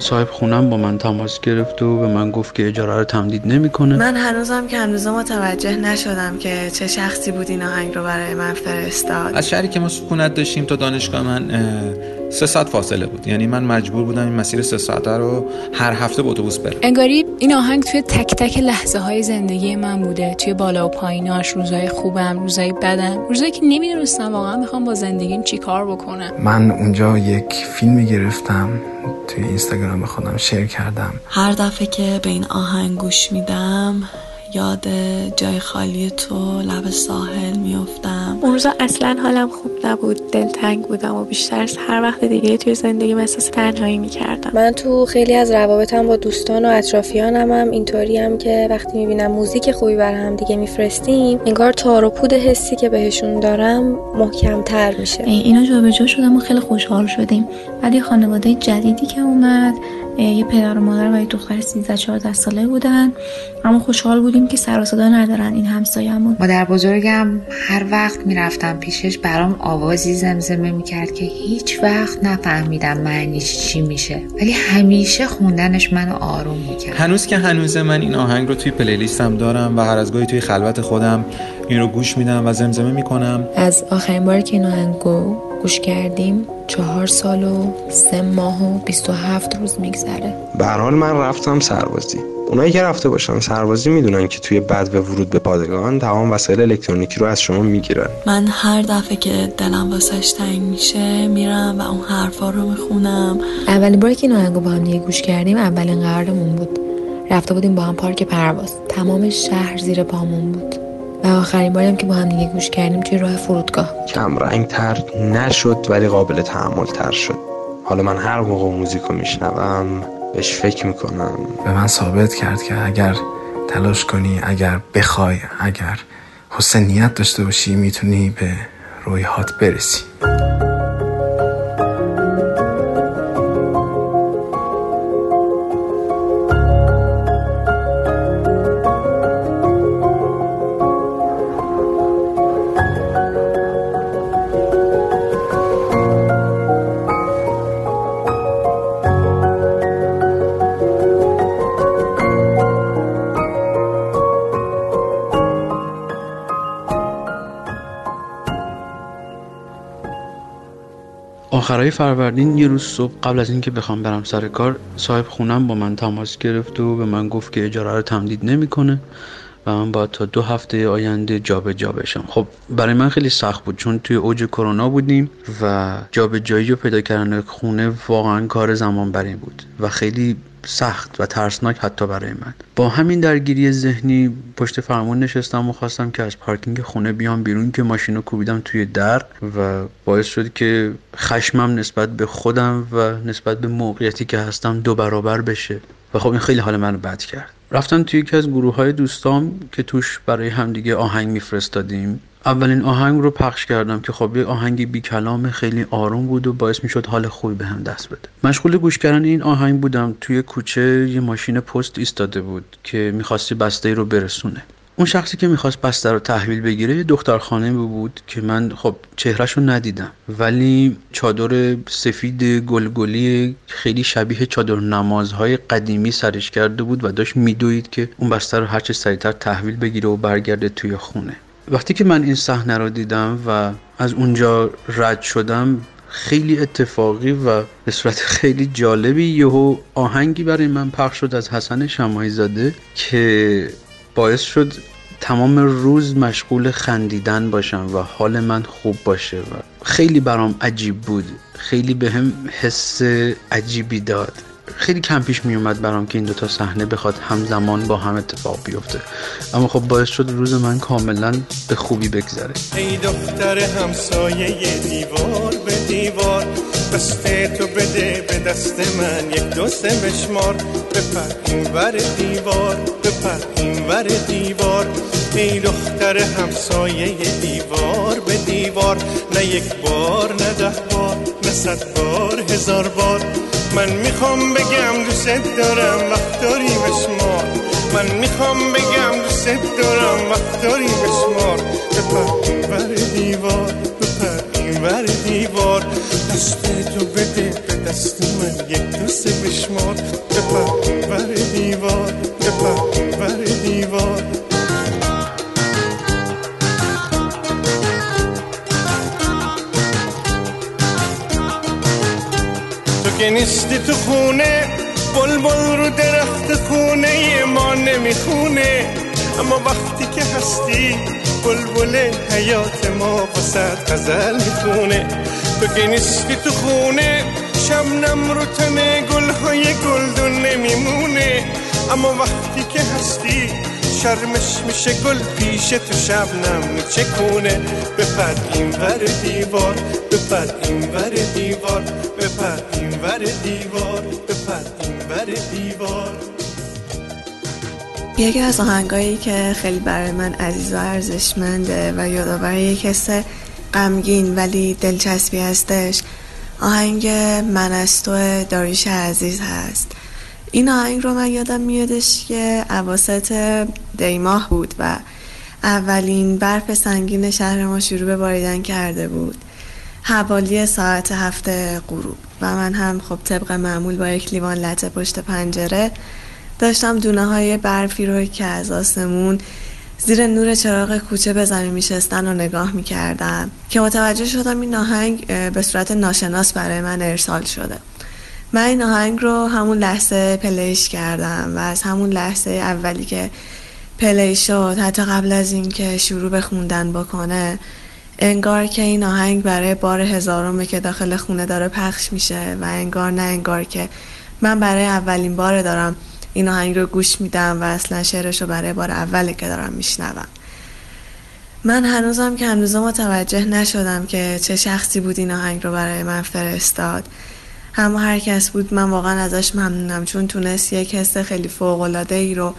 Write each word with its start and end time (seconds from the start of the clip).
صاحب 0.09 0.29
خونم 0.31 0.71
با 0.71 0.77
من 0.77 0.99
تماس 0.99 1.41
گرفت 1.41 1.83
و 1.83 1.99
به 1.99 2.07
من 2.07 2.31
گفت 2.31 2.55
که 2.55 2.69
اجاره 2.69 2.97
رو 2.97 3.05
تمدید 3.05 3.47
نمی‌کنه. 3.47 3.97
من 3.97 4.17
هنوزم 4.17 4.67
که 4.67 4.79
هنوزا 4.79 5.17
متوجه 5.17 5.77
نشدم 5.77 6.37
که 6.39 6.71
چه 6.73 6.87
شخصی 6.87 7.33
بود 7.33 7.51
این 7.51 7.63
آهنگ 7.63 7.95
رو 7.95 8.03
برای 8.03 8.35
من 8.35 8.55
فرستاد. 8.55 9.35
از 9.35 9.49
شهری 9.49 9.69
که 9.69 9.81
ما 9.81 9.89
سکونت 9.89 10.35
داشتیم 10.35 10.65
تا 10.65 10.77
دانشگاه 10.77 11.23
من 11.23 11.51
سه 12.31 12.47
ساعت 12.47 12.69
فاصله 12.69 13.07
بود. 13.07 13.27
یعنی 13.27 13.47
من 13.47 13.65
مجبور 13.65 14.05
بودم 14.05 14.23
این 14.23 14.33
مسیر 14.33 14.63
سه 14.63 14.79
ساعته 14.79 15.11
رو 15.11 15.45
هر 15.73 15.93
هفته 15.93 16.23
با 16.23 16.31
اتوبوس 16.31 16.59
برم. 16.59 16.77
انگاری 16.83 17.25
این 17.39 17.55
آهنگ 17.55 17.83
توی 17.83 18.03
تک 18.03 18.35
تک 18.35 18.59
لحظه 18.59 18.99
های 18.99 19.23
زندگی 19.23 19.77
من 19.77 20.03
بوده. 20.03 20.35
توی 20.35 20.55
بالا 20.55 20.87
و 20.87 20.91
پاییناش 20.91 21.49
روزای 21.49 21.89
خوبم 21.89 22.39
روزای 22.39 22.73
بدم. 22.73 23.19
روزایی 23.29 23.51
که 23.51 23.61
نمی‌دونستم 23.65 24.33
واقعا 24.33 24.57
می‌خوام 24.57 24.85
با 24.85 24.95
زندگیم 24.95 25.43
چیکار 25.43 25.87
بکنم. 25.87 26.33
من 26.39 26.71
اونجا 26.71 27.19
یک 27.19 27.55
فیلمی 27.75 28.07
گرفتم. 28.07 28.69
توی 29.29 29.45
اینستاگرام 29.45 30.07
خودم 30.07 30.37
شیر 30.37 30.67
کردم. 30.67 31.21
هر 31.29 31.53
دفعه 31.53 31.87
که 31.87 32.21
به 32.23 32.31
این 32.31 32.45
آهنگ 32.45 32.99
گوش 32.99 33.33
میدم 33.33 34.09
یاد 34.55 34.87
جای 35.37 35.59
خالی 35.59 36.11
تو 36.11 36.35
لب 36.61 36.91
ساحل 36.91 37.57
میفتم 37.57 38.39
اون 38.41 38.53
روزا 38.53 38.73
اصلا 38.81 39.17
حالم 39.23 39.49
خوب 39.49 39.71
نبود 39.85 40.31
دلتنگ 40.31 40.85
بودم 40.87 41.15
و 41.15 41.25
بیشتر 41.25 41.63
از 41.63 41.77
هر 41.89 42.03
وقت 42.03 42.25
دیگه 42.25 42.57
توی 42.57 42.75
زندگی 42.75 43.15
احساس 43.15 43.49
تنهایی 43.49 43.99
می‌کردم. 43.99 44.51
من 44.55 44.73
تو 44.73 45.07
خیلی 45.07 45.35
از 45.35 45.51
روابطم 45.51 46.07
با 46.07 46.17
دوستان 46.17 46.65
و 46.65 46.69
اطرافیانم 46.69 47.53
هم 47.53 47.71
اینطوری 47.71 48.19
هم 48.19 48.39
که 48.39 48.67
وقتی 48.71 48.99
می‌بینم 48.99 49.33
موزیک 49.33 49.73
خوبی 49.73 49.97
بر 49.97 50.15
هم 50.15 50.37
دیگه 50.37 50.57
میفرستیم 50.57 51.41
انگار 51.47 51.73
تار 51.73 52.05
و 52.05 52.11
پود 52.11 52.33
حسی 52.33 52.77
که 52.77 52.89
بهشون 52.89 53.41
دارم 53.41 53.99
محکمتر 54.15 54.95
میشه. 54.99 55.25
اینا 55.25 55.65
جابجا 55.67 56.07
شدم 56.07 56.37
و 56.37 56.41
خیلی 56.41 56.61
خوشحال 56.61 57.07
شدیم. 57.07 57.49
بعد 57.83 57.95
یه 57.95 58.01
خانواده 58.01 58.55
جدیدی 58.55 59.07
که 59.07 59.21
اومد 59.21 59.75
یه 60.23 60.45
پدر 60.45 60.79
و 60.79 60.81
مادر 60.81 61.13
و 61.13 61.21
یه 61.21 61.27
دختر 61.27 61.61
13 61.61 61.97
14 61.97 62.33
ساله 62.33 62.67
بودن. 62.67 63.13
اما 63.65 63.79
خوشحال 63.79 64.21
بودیم 64.21 64.49
که 64.49 64.57
سر 64.57 64.85
صدا 64.85 65.09
ندارن 65.09 65.55
این 65.55 65.67
همسایه‌مون. 65.67 66.37
مادر 66.41 66.65
بزرگم 66.65 67.41
هر 67.51 67.85
وقت 67.91 68.27
می‌رفتم 68.27 68.77
پیشش 68.77 69.19
برام 69.19 69.57
آوازی 69.59 70.15
زمزمه 70.15 70.71
می‌کرد 70.71 71.15
که 71.15 71.25
هیچ 71.25 71.79
وقت 71.83 72.25
نفهمیدم 72.25 72.99
معنیش 72.99 73.59
چی 73.59 73.81
میشه. 73.81 74.23
ولی 74.41 74.53
همیشه 74.53 75.27
خوندنش 75.27 75.93
منو 75.93 76.15
آروم 76.15 76.59
می‌کرد. 76.59 76.97
هنوز 76.97 77.27
که 77.27 77.37
هنوز 77.37 77.77
من 77.77 78.01
این 78.01 78.15
آهنگ 78.15 78.49
رو 78.49 78.55
توی 78.55 78.73
پلیلیستم 78.73 79.37
دارم 79.37 79.77
و 79.77 79.81
هر 79.81 79.99
از 79.99 80.13
گاهی 80.13 80.27
توی 80.27 80.41
خلوت 80.41 80.81
خودم 80.81 81.25
این 81.69 81.79
رو 81.79 81.87
گوش 81.87 82.19
میدم 82.19 82.47
و 82.47 82.53
زمزمه 82.53 82.91
می‌کنم. 82.91 83.45
از 83.57 83.85
آخرین 83.91 84.25
بار 84.25 84.41
که 84.41 84.57
این 84.57 84.67
آهنگو 84.67 85.48
گوش 85.63 85.81
کردیم 85.81 86.47
چهار 86.67 87.07
سال 87.07 87.45
و 87.45 87.73
سه 87.91 88.23
ماه 88.23 88.65
و 88.65 88.79
بیست 88.79 89.11
و 89.11 89.13
هفت 89.13 89.57
روز 89.57 89.81
میگذره. 89.81 90.35
به 90.59 90.67
حال 90.67 90.95
من 90.95 91.17
رفتم 91.17 91.61
سربازی. 91.61 92.19
اونایی 92.49 92.73
که 92.73 92.83
رفته 92.83 93.09
باشن 93.09 93.41
سربازی 93.41 93.91
می‌دونن 93.91 94.29
که 94.29 94.39
توی 94.41 94.61
بد 94.61 94.95
و 94.95 94.99
ورود 94.99 95.31
به 95.31 95.39
پادگان 95.39 95.99
تمام 95.99 96.33
وسایل 96.33 96.61
الکترونیکی 96.61 97.21
رو 97.21 97.27
از 97.27 97.41
شما 97.41 97.63
می‌گیرن. 97.63 98.09
من 98.27 98.47
هر 98.51 98.83
دفعه 98.83 99.17
که 99.17 99.53
دلم 99.57 99.91
واسش 99.91 100.33
تنگ 100.33 100.63
میشه 100.63 101.27
میرم 101.27 101.77
و 101.79 101.83
اون 101.83 102.01
حرفا 102.09 102.51
رو 102.51 102.71
می‌خونم. 102.71 103.39
اولین 103.69 104.01
باری 104.01 104.15
که 104.15 104.27
این 104.27 104.37
آهنگو 104.37 104.61
با 104.61 104.71
هم 104.71 104.85
دیگه 104.85 104.99
گوش 104.99 105.23
کردیم 105.23 105.57
اولین 105.57 106.01
قراردمون 106.01 106.57
بود. 106.57 106.79
رفته 107.31 107.55
بودیم 107.55 107.75
با 107.75 107.83
هم 107.83 107.97
پارک 107.97 108.23
پرواز. 108.23 108.73
تمام 108.89 109.31
شهر 109.31 109.79
زیر 109.79 110.03
پامون 110.03 110.53
بود. 110.53 110.88
و 111.25 111.27
آخرین 111.27 111.73
باریم 111.73 111.97
که 111.97 112.07
با 112.07 112.15
هم 112.15 112.29
دیگه 112.29 112.47
گوش 112.53 112.71
کردیم 112.71 113.01
توی 113.01 113.19
راه 113.19 113.37
فرودگاه. 113.37 114.07
کم 114.07 114.39
رنگ 114.39 114.67
تر 114.67 114.99
نشد 115.21 115.87
ولی 115.89 116.09
قابل 116.09 116.43
تحمل 116.43 116.87
تر 116.87 117.11
شد. 117.11 117.39
حالا 117.85 118.03
من 118.03 118.17
هر 118.17 118.41
موقع 118.41 118.71
موزیکو 118.79 119.13
میشنوم 119.13 120.05
بهش 120.35 120.53
فکر 120.53 120.87
می‌کنم. 120.87 121.39
به 121.65 121.73
من 121.73 121.87
ثابت 121.87 122.35
کرد 122.35 122.63
که 122.63 122.85
اگر 122.87 123.17
تلاش 123.69 124.05
کنی 124.05 124.41
اگر 124.43 124.81
بخوای 124.95 125.37
اگر 125.61 125.99
حسن 126.51 126.83
نیت 126.83 127.15
داشته 127.15 127.45
باشی 127.45 127.75
می‌تونی 127.75 128.31
به 128.31 128.53
رویهات 129.05 129.51
برسی. 129.61 130.05
آخرای 161.69 161.91
فروردین 161.91 162.59
یه 162.59 162.69
روز 162.69 162.83
صبح 162.83 163.13
قبل 163.23 163.39
از 163.39 163.51
اینکه 163.51 163.71
بخوام 163.71 164.03
برم 164.03 164.25
سر 164.25 164.49
کار 164.49 164.81
صاحب 164.97 165.29
خونم 165.29 165.67
با 165.67 165.75
من 165.75 165.97
تماس 165.97 166.39
گرفت 166.39 166.81
و 166.81 166.97
به 166.97 167.05
من 167.05 167.29
گفت 167.29 167.53
که 167.53 167.65
اجاره 167.65 167.93
رو 167.93 168.03
تمدید 168.03 168.45
نمی‌کنه. 168.45 169.01
و 169.67 169.71
من 169.71 169.93
باید 169.93 170.11
تا 170.11 170.25
دو 170.27 170.43
هفته 170.43 170.89
آینده 170.89 171.41
جابجا 171.41 171.73
جا 171.73 171.93
بشم. 171.93 172.25
خب 172.29 172.47
برای 172.71 172.95
من 172.95 173.09
خیلی 173.09 173.31
سخت 173.31 173.65
بود 173.65 173.77
چون 173.77 173.99
توی 173.99 174.17
اوج 174.17 174.45
کرونا 174.45 174.89
بودیم 174.89 175.31
و 175.63 175.97
جابجایی 176.13 176.73
و 176.73 176.77
پیدا 176.77 177.01
کردن 177.01 177.41
خونه 177.41 177.93
واقعا 178.09 178.47
کار 178.47 178.75
زمان 178.75 179.13
برای 179.13 179.35
بود 179.35 179.63
و 179.81 179.89
خیلی 179.89 180.37
سخت 180.67 181.21
و 181.21 181.27
ترسناک 181.27 181.79
حتی 181.79 182.07
برای 182.07 182.31
من. 182.31 182.55
با 182.77 182.89
همین 182.89 183.21
درگیری 183.21 183.73
ذهنی 183.73 184.37
پشت 184.57 184.81
فرمون 184.81 185.19
نشستم 185.19 185.69
و 185.69 185.73
خواستم 185.73 186.11
که 186.11 186.23
از 186.23 186.39
پارکینگ 186.39 186.83
خونه 186.83 187.13
بیام 187.13 187.43
بیرون 187.43 187.71
که 187.71 187.83
ماشین 187.83 188.15
رو 188.15 188.23
کوبیدم 188.23 188.63
توی 188.65 188.85
در 188.85 189.23
و 189.57 189.85
باعث 190.05 190.27
شد 190.27 190.53
که 190.53 190.93
خشمم 191.17 191.75
نسبت 191.75 192.09
به 192.09 192.27
خودم 192.27 192.87
و 192.93 193.29
نسبت 193.29 193.59
به 193.59 193.69
موقعیتی 193.69 194.25
که 194.25 194.39
هستم 194.39 194.81
دو 194.81 194.95
برابر 194.95 195.41
بشه. 195.41 195.81
و 196.15 196.19
خب 196.19 196.31
این 196.31 196.39
خیلی 196.39 196.61
حال 196.61 196.77
منو 196.77 196.99
بد 196.99 197.19
کرد. 197.19 197.51
رفتم 197.71 198.03
توی 198.03 198.21
یکی 198.21 198.37
از 198.37 198.49
گروه 198.49 198.75
های 198.75 198.93
دوستام 198.93 199.61
که 199.73 199.83
توش 199.83 200.21
برای 200.27 200.49
همدیگه 200.49 200.97
آهنگ 200.97 201.29
میفرستادیم. 201.29 202.21
اولین 202.47 202.83
آهنگ 202.83 203.23
رو 203.23 203.31
پخش 203.31 203.67
کردم 203.67 204.01
که 204.01 204.13
خب 204.13 204.37
یه 204.37 204.45
آهنگی 204.45 204.87
بی 204.87 205.01
کلام 205.01 205.51
خیلی 205.51 205.87
آروم 205.91 206.27
بود 206.27 206.47
و 206.47 206.53
باعث 206.53 206.83
می‌شد 206.83 207.07
حال 207.07 207.29
خوبی 207.29 207.55
به 207.55 207.67
هم 207.67 207.83
دست 207.83 208.09
بده. 208.09 208.29
مشغول 208.45 208.77
گوش 208.77 208.99
کردن 208.99 209.25
این 209.25 209.43
آهنگ 209.43 209.81
بودم. 209.81 210.15
توی 210.21 210.43
کوچه 210.43 211.09
یه 211.11 211.21
ماشین 211.21 211.61
پست 211.61 211.99
ایستاده 211.99 212.41
بود 212.41 212.77
که 212.85 213.13
می‌خواستی 213.15 213.55
بسته 213.55 213.95
رو 213.95 214.05
برسونه. 214.05 214.63
اون 214.99 215.07
شخصی 215.07 215.37
که 215.37 215.49
می‌خواست 215.49 215.81
بستر 215.81 216.13
رو 216.13 216.19
تحویل 216.19 216.61
بگیره 216.61 216.97
یه 216.97 217.05
دختر 217.05 217.39
خانه 217.39 217.73
بود 217.73 218.21
که 218.27 218.41
من 218.41 218.73
خب 218.77 218.97
چهرش 219.17 219.53
رو 219.53 219.63
ندیدم. 219.63 220.11
ولی 220.39 220.97
چادر 221.13 221.77
سفید 221.89 222.43
گلگلی 222.45 223.57
خیلی 223.67 224.05
شبیه 224.05 224.47
چادر 224.47 224.75
نمازهای 224.75 225.57
قدیمی 225.57 226.11
سرش 226.11 226.51
کرده 226.51 226.83
بود 226.83 227.05
و 227.05 227.13
داشت 227.13 227.37
میدوید 227.37 227.91
که 227.91 228.09
اون 228.17 228.31
بستر 228.31 228.61
رو 228.61 228.67
هرچه 228.67 228.93
سریعتر 228.93 229.33
تحویل 229.33 229.77
بگیره 229.77 230.09
و 230.09 230.17
برگرده 230.17 230.69
توی 230.69 230.97
خونه. 230.97 231.37
وقتی 231.71 231.95
که 231.95 232.05
من 232.05 232.23
این 232.23 232.35
صحنه 232.35 232.79
رو 232.79 232.89
دیدم 232.89 233.39
و 233.47 233.73
از 233.99 234.13
اونجا 234.13 234.71
رد 234.89 235.23
شدم 235.23 235.81
خیلی 236.09 236.59
اتفاقی 236.59 237.33
و 237.33 237.63
به 237.85 237.93
صورت 237.93 238.21
خیلی 238.21 238.67
جالبی 238.67 239.25
یهو 239.25 239.77
آهنگی 239.95 240.45
برای 240.45 240.67
من 240.67 240.91
پخش 240.91 241.21
شد 241.21 241.35
از 241.35 241.49
حسن 241.49 241.87
شمایی 241.87 242.31
زاده 242.31 242.75
که 242.95 243.69
باعث 244.15 244.41
شد 244.41 244.73
تمام 245.21 245.59
روز 245.59 246.17
مشغول 246.17 246.71
خندیدن 246.71 247.51
باشم 247.51 247.87
و 247.95 247.99
حال 247.99 248.41
من 248.41 248.63
خوب 248.63 248.97
باشه 249.05 249.39
و 249.39 249.85
خیلی 249.85 250.21
برام 250.21 250.55
عجیب 250.61 251.01
بود. 251.01 251.25
خیلی 251.55 251.95
به 251.95 252.11
هم 252.11 252.33
حس 252.61 253.03
عجیبی 253.53 254.01
داد. 254.01 254.33
خیلی 254.77 255.01
کم 255.01 255.23
پیش 255.23 255.45
می 255.45 255.55
اومد 255.55 255.81
برام 255.81 256.07
که 256.07 256.19
این 256.19 256.25
دوتا 256.25 256.49
صحنه 256.49 256.87
بخواد 256.87 257.15
همزمان 257.29 257.87
با 257.87 257.97
هم 257.97 258.17
اتفاق 258.17 258.59
بیفته. 258.65 259.01
اما 259.55 259.69
خب 259.69 259.81
باعث 259.81 260.09
شد 260.09 260.31
روز 260.31 260.55
من 260.55 260.79
کاملا 260.79 261.33
به 261.69 261.75
خوبی 261.75 262.09
بگذره. 262.09 262.55
ای 262.77 262.97
دختر 262.97 263.59
همسایه 263.59 264.79
دیوار 264.79 265.55
به 265.67 265.75
دیوار. 265.89 266.47
دست 266.95 267.55
تو 267.59 267.67
بده 267.67 268.25
به 268.29 268.39
دست 268.39 268.81
من 268.81 269.31
یک 269.33 269.43
دوست 269.43 269.87
بشمار. 269.87 270.55
بپر 270.55 271.35
این 271.47 271.73
ور 271.73 271.91
دیوار 271.91 272.77
بپر 273.05 273.63
این 273.63 273.87
ور 273.87 274.03
دیوار. 274.03 274.87
ای 275.35 275.61
دختر 275.61 276.19
همسایه 276.19 277.15
دیوار 277.41 278.21
به 278.27 278.37
دیوار. 278.37 278.97
نه 279.35 279.45
یک 279.45 279.75
بار 279.75 280.33
نه 280.33 280.53
ده 280.59 280.73
بار 280.91 281.17
نه 281.45 281.51
صد 281.51 281.95
بار 281.95 282.41
هزار 282.51 282.89
بار. 282.89 283.21
من 283.75 283.91
می‌خوام 283.93 284.55
بگم 284.55 285.05
دوست 285.05 285.57
دارم 285.59 286.11
وقت 286.11 286.41
داری 286.43 286.69
بشمار. 286.69 287.45
من 287.95 288.11
می‌خوام 288.15 288.73
بگم 288.73 289.23
دوست 289.23 289.49
دارم 289.83 290.31
وقت 290.31 290.63
داری 290.63 290.85
بشمار. 290.87 291.59
بپر 291.91 292.51
این 292.51 292.65
ور 292.71 292.95
دیوار 293.15 293.73
ور 294.83 295.03
دیوار. 295.03 295.85
دست 296.31 296.63
تو 296.99 297.05
بده 297.05 297.51
به 297.69 297.75
دست 297.91 298.23
من 298.23 298.69
یک 298.69 298.83
دوست 298.83 299.29
بشمار. 299.45 299.95
بپر 299.95 301.09
ور 301.09 301.35
دیوار 301.55 302.13
بپر 302.41 303.17
ور 303.19 303.45
دیوار. 303.45 304.23
که 313.19 313.31
نیستی 313.31 313.79
تو 313.79 313.93
خونه 313.93 314.67
بلبل 315.15 315.77
رو 315.77 315.91
درخت 315.91 316.55
خونه 316.69 317.45
ما 317.45 317.75
نمی‌خونه. 317.75 318.95
اما 319.41 319.61
وقتی 319.65 320.07
که 320.15 320.23
هستی 320.23 321.18
بلبل 321.49 321.97
حیات 322.31 322.91
ما 322.99 323.29
وسط 323.37 323.93
غزل 323.93 324.35
می‌خونه. 324.35 325.07
تو 325.61 325.67
که 325.75 325.87
نیستی 325.87 326.37
تو 326.37 326.51
خونه. 326.51 327.25
شمنم 327.69 328.31
رو 328.31 328.45
تن 328.45 328.75
گلهای 329.13 329.63
گلدون 329.63 330.33
نمیمونه. 330.47 331.45
اما 331.93 332.15
وقتی 332.15 332.65
که 332.73 332.81
هستی 332.81 333.51
شرمش 334.03 334.49
میشه 334.67 334.93
گل 334.93 335.19
پیش 335.37 335.69
تو. 335.69 335.99
شبنم 336.07 336.69
میچکونه 336.75 337.61
بپر 337.99 338.35
این 338.55 338.71
ور 338.71 339.01
دیوار 339.23 339.75
بپر 340.11 340.47
این 340.63 340.81
ور 340.95 341.15
دیوار 341.35 341.83
بپر 342.19 342.59
این 342.73 342.91
ور 343.03 343.19
دیوار 343.45 344.03
بپر 344.29 344.65
این 344.83 344.99
ور 345.09 345.29
دیوار. 345.53 346.38
یکی 348.19 348.41
از 348.41 348.61
آهنگایی 348.61 349.17
که 349.17 349.55
خیلی 349.57 349.79
برای 349.79 350.13
من 350.13 350.35
عزیز 350.35 350.73
و 350.73 350.77
ارزشمنده 350.77 351.95
و 351.97 352.09
یادآور 352.09 352.55
یک 352.55 352.87
حس 352.87 353.25
غمگین 353.75 354.35
ولی 354.35 354.75
دلچسبی 354.75 355.39
هستش 355.39 356.03
آهنگ 356.61 357.07
من 357.53 357.73
از 357.73 358.03
تو 358.03 358.45
داریش 358.45 358.87
عزیز 358.87 359.41
هست. 359.41 359.93
این 360.53 360.69
آهنگ 360.69 361.05
رو 361.05 361.15
من 361.15 361.27
یادم 361.27 361.61
میادش 361.61 362.25
که 362.29 362.65
عواسط 362.71 363.33
دیماه 363.97 364.49
بود 364.49 364.75
و 364.79 364.97
اولین 365.63 366.37
برف 366.37 366.75
سنگین 366.75 367.31
شهر 367.31 367.65
ما 367.65 367.81
شروع 367.81 368.07
به 368.07 368.17
باریدن 368.17 368.63
کرده 368.63 369.09
بود. 369.09 369.37
حوالی 370.03 370.67
ساعت 370.67 371.13
هفته 371.13 371.81
غروب 371.89 372.17
و 372.41 372.55
من 372.57 372.75
هم 372.75 373.01
خب 373.01 373.19
طبق 373.25 373.53
معمول 373.53 373.97
با 373.97 374.09
یک 374.09 374.33
لیوان 374.33 374.59
لطه 374.59 374.89
پشت 374.89 375.19
پنجره 375.19 375.91
داشتم 376.59 376.99
دونه 376.99 377.27
های 377.27 377.57
برفی 377.57 378.07
رو 378.07 378.25
که 378.25 378.45
از 378.45 378.71
آسمون 378.71 379.39
زیر 379.99 380.27
نور 380.27 380.55
چراغ 380.55 380.99
کوچه 380.99 381.33
به 381.33 381.45
زمین 381.45 381.71
میشستن 381.71 382.29
و 382.29 382.35
نگاه 382.35 382.73
می‌کردم 382.73 383.51
که 383.71 383.81
متوجه 383.81 384.25
شدم 384.25 384.61
این 384.61 384.75
آهنگ 384.75 385.27
به 385.53 385.63
صورت 385.63 385.91
ناشناس 385.91 386.53
برای 386.53 386.81
من 386.81 387.03
ارسال 387.03 387.45
شده. 387.45 387.79
من 388.53 388.63
این 388.65 388.83
آهنگ 388.83 389.23
رو 389.23 389.47
همون 389.47 389.79
لحظه 389.79 390.37
پلیش 390.37 390.89
کردم 390.89 391.53
و 391.57 391.59
از 391.59 391.83
همون 391.83 392.11
لحظه 392.11 392.51
اولی 392.51 393.05
که 393.05 393.31
پلی 393.99 394.37
شد 394.37 394.77
حتی 394.79 395.03
قبل 395.05 395.33
از 395.33 395.53
اینکه 395.53 395.99
شروع 395.99 396.31
به 396.31 396.41
خوندن 396.41 396.93
بکنه 396.93 397.59
انگار 398.19 398.67
که 398.67 398.83
این 398.83 399.05
آهنگ 399.05 399.43
برای 399.43 399.75
بار 399.75 400.01
هزارمه 400.01 400.67
که 400.67 400.81
داخل 400.81 401.17
خونه 401.17 401.47
داره 401.47 401.69
پخش 401.69 402.13
میشه 402.13 402.57
و 402.61 402.65
انگار 402.65 403.11
نه 403.11 403.23
انگار 403.23 403.65
که 403.65 403.89
من 404.41 404.61
برای 404.61 404.85
اولین 404.85 405.37
بار 405.37 405.63
دارم 405.63 405.97
این 406.39 406.49
آهنگ 406.49 406.79
رو 406.79 406.87
گوش 406.87 407.21
میدم 407.21 407.61
و 407.61 407.65
اصلا 407.65 408.03
شعرش 408.03 408.43
رو 408.43 408.49
برای 408.49 408.73
بار 408.73 408.91
اوله 408.91 409.35
که 409.35 409.49
دارم 409.49 409.73
میشنوم. 409.73 410.27
من 411.65 411.85
هنوزم 411.85 412.37
که 412.37 412.47
هنوز 412.47 412.77
متوجه 412.77 413.45
نشدم 413.45 414.07
که 414.07 414.39
چه 414.43 414.57
شخصی 414.57 415.01
بود 415.01 415.19
این 415.19 415.31
آهنگ 415.31 415.65
رو 415.65 415.73
برای 415.73 416.03
من 416.03 416.23
فرستاد. 416.23 417.09
اما 417.77 417.99
هر 417.99 418.19
کس 418.19 418.51
بود 418.51 418.75
من 418.75 418.91
واقعا 418.91 419.21
ازش 419.21 419.55
ممنونم 419.55 420.05
چون 420.05 420.27
تونست 420.27 420.73
یک 420.73 420.95
حس 420.95 421.17
خیلی 421.17 421.49
فوق 421.49 421.81
العاده 421.81 422.15
ای 422.15 422.35
رو 422.35 422.55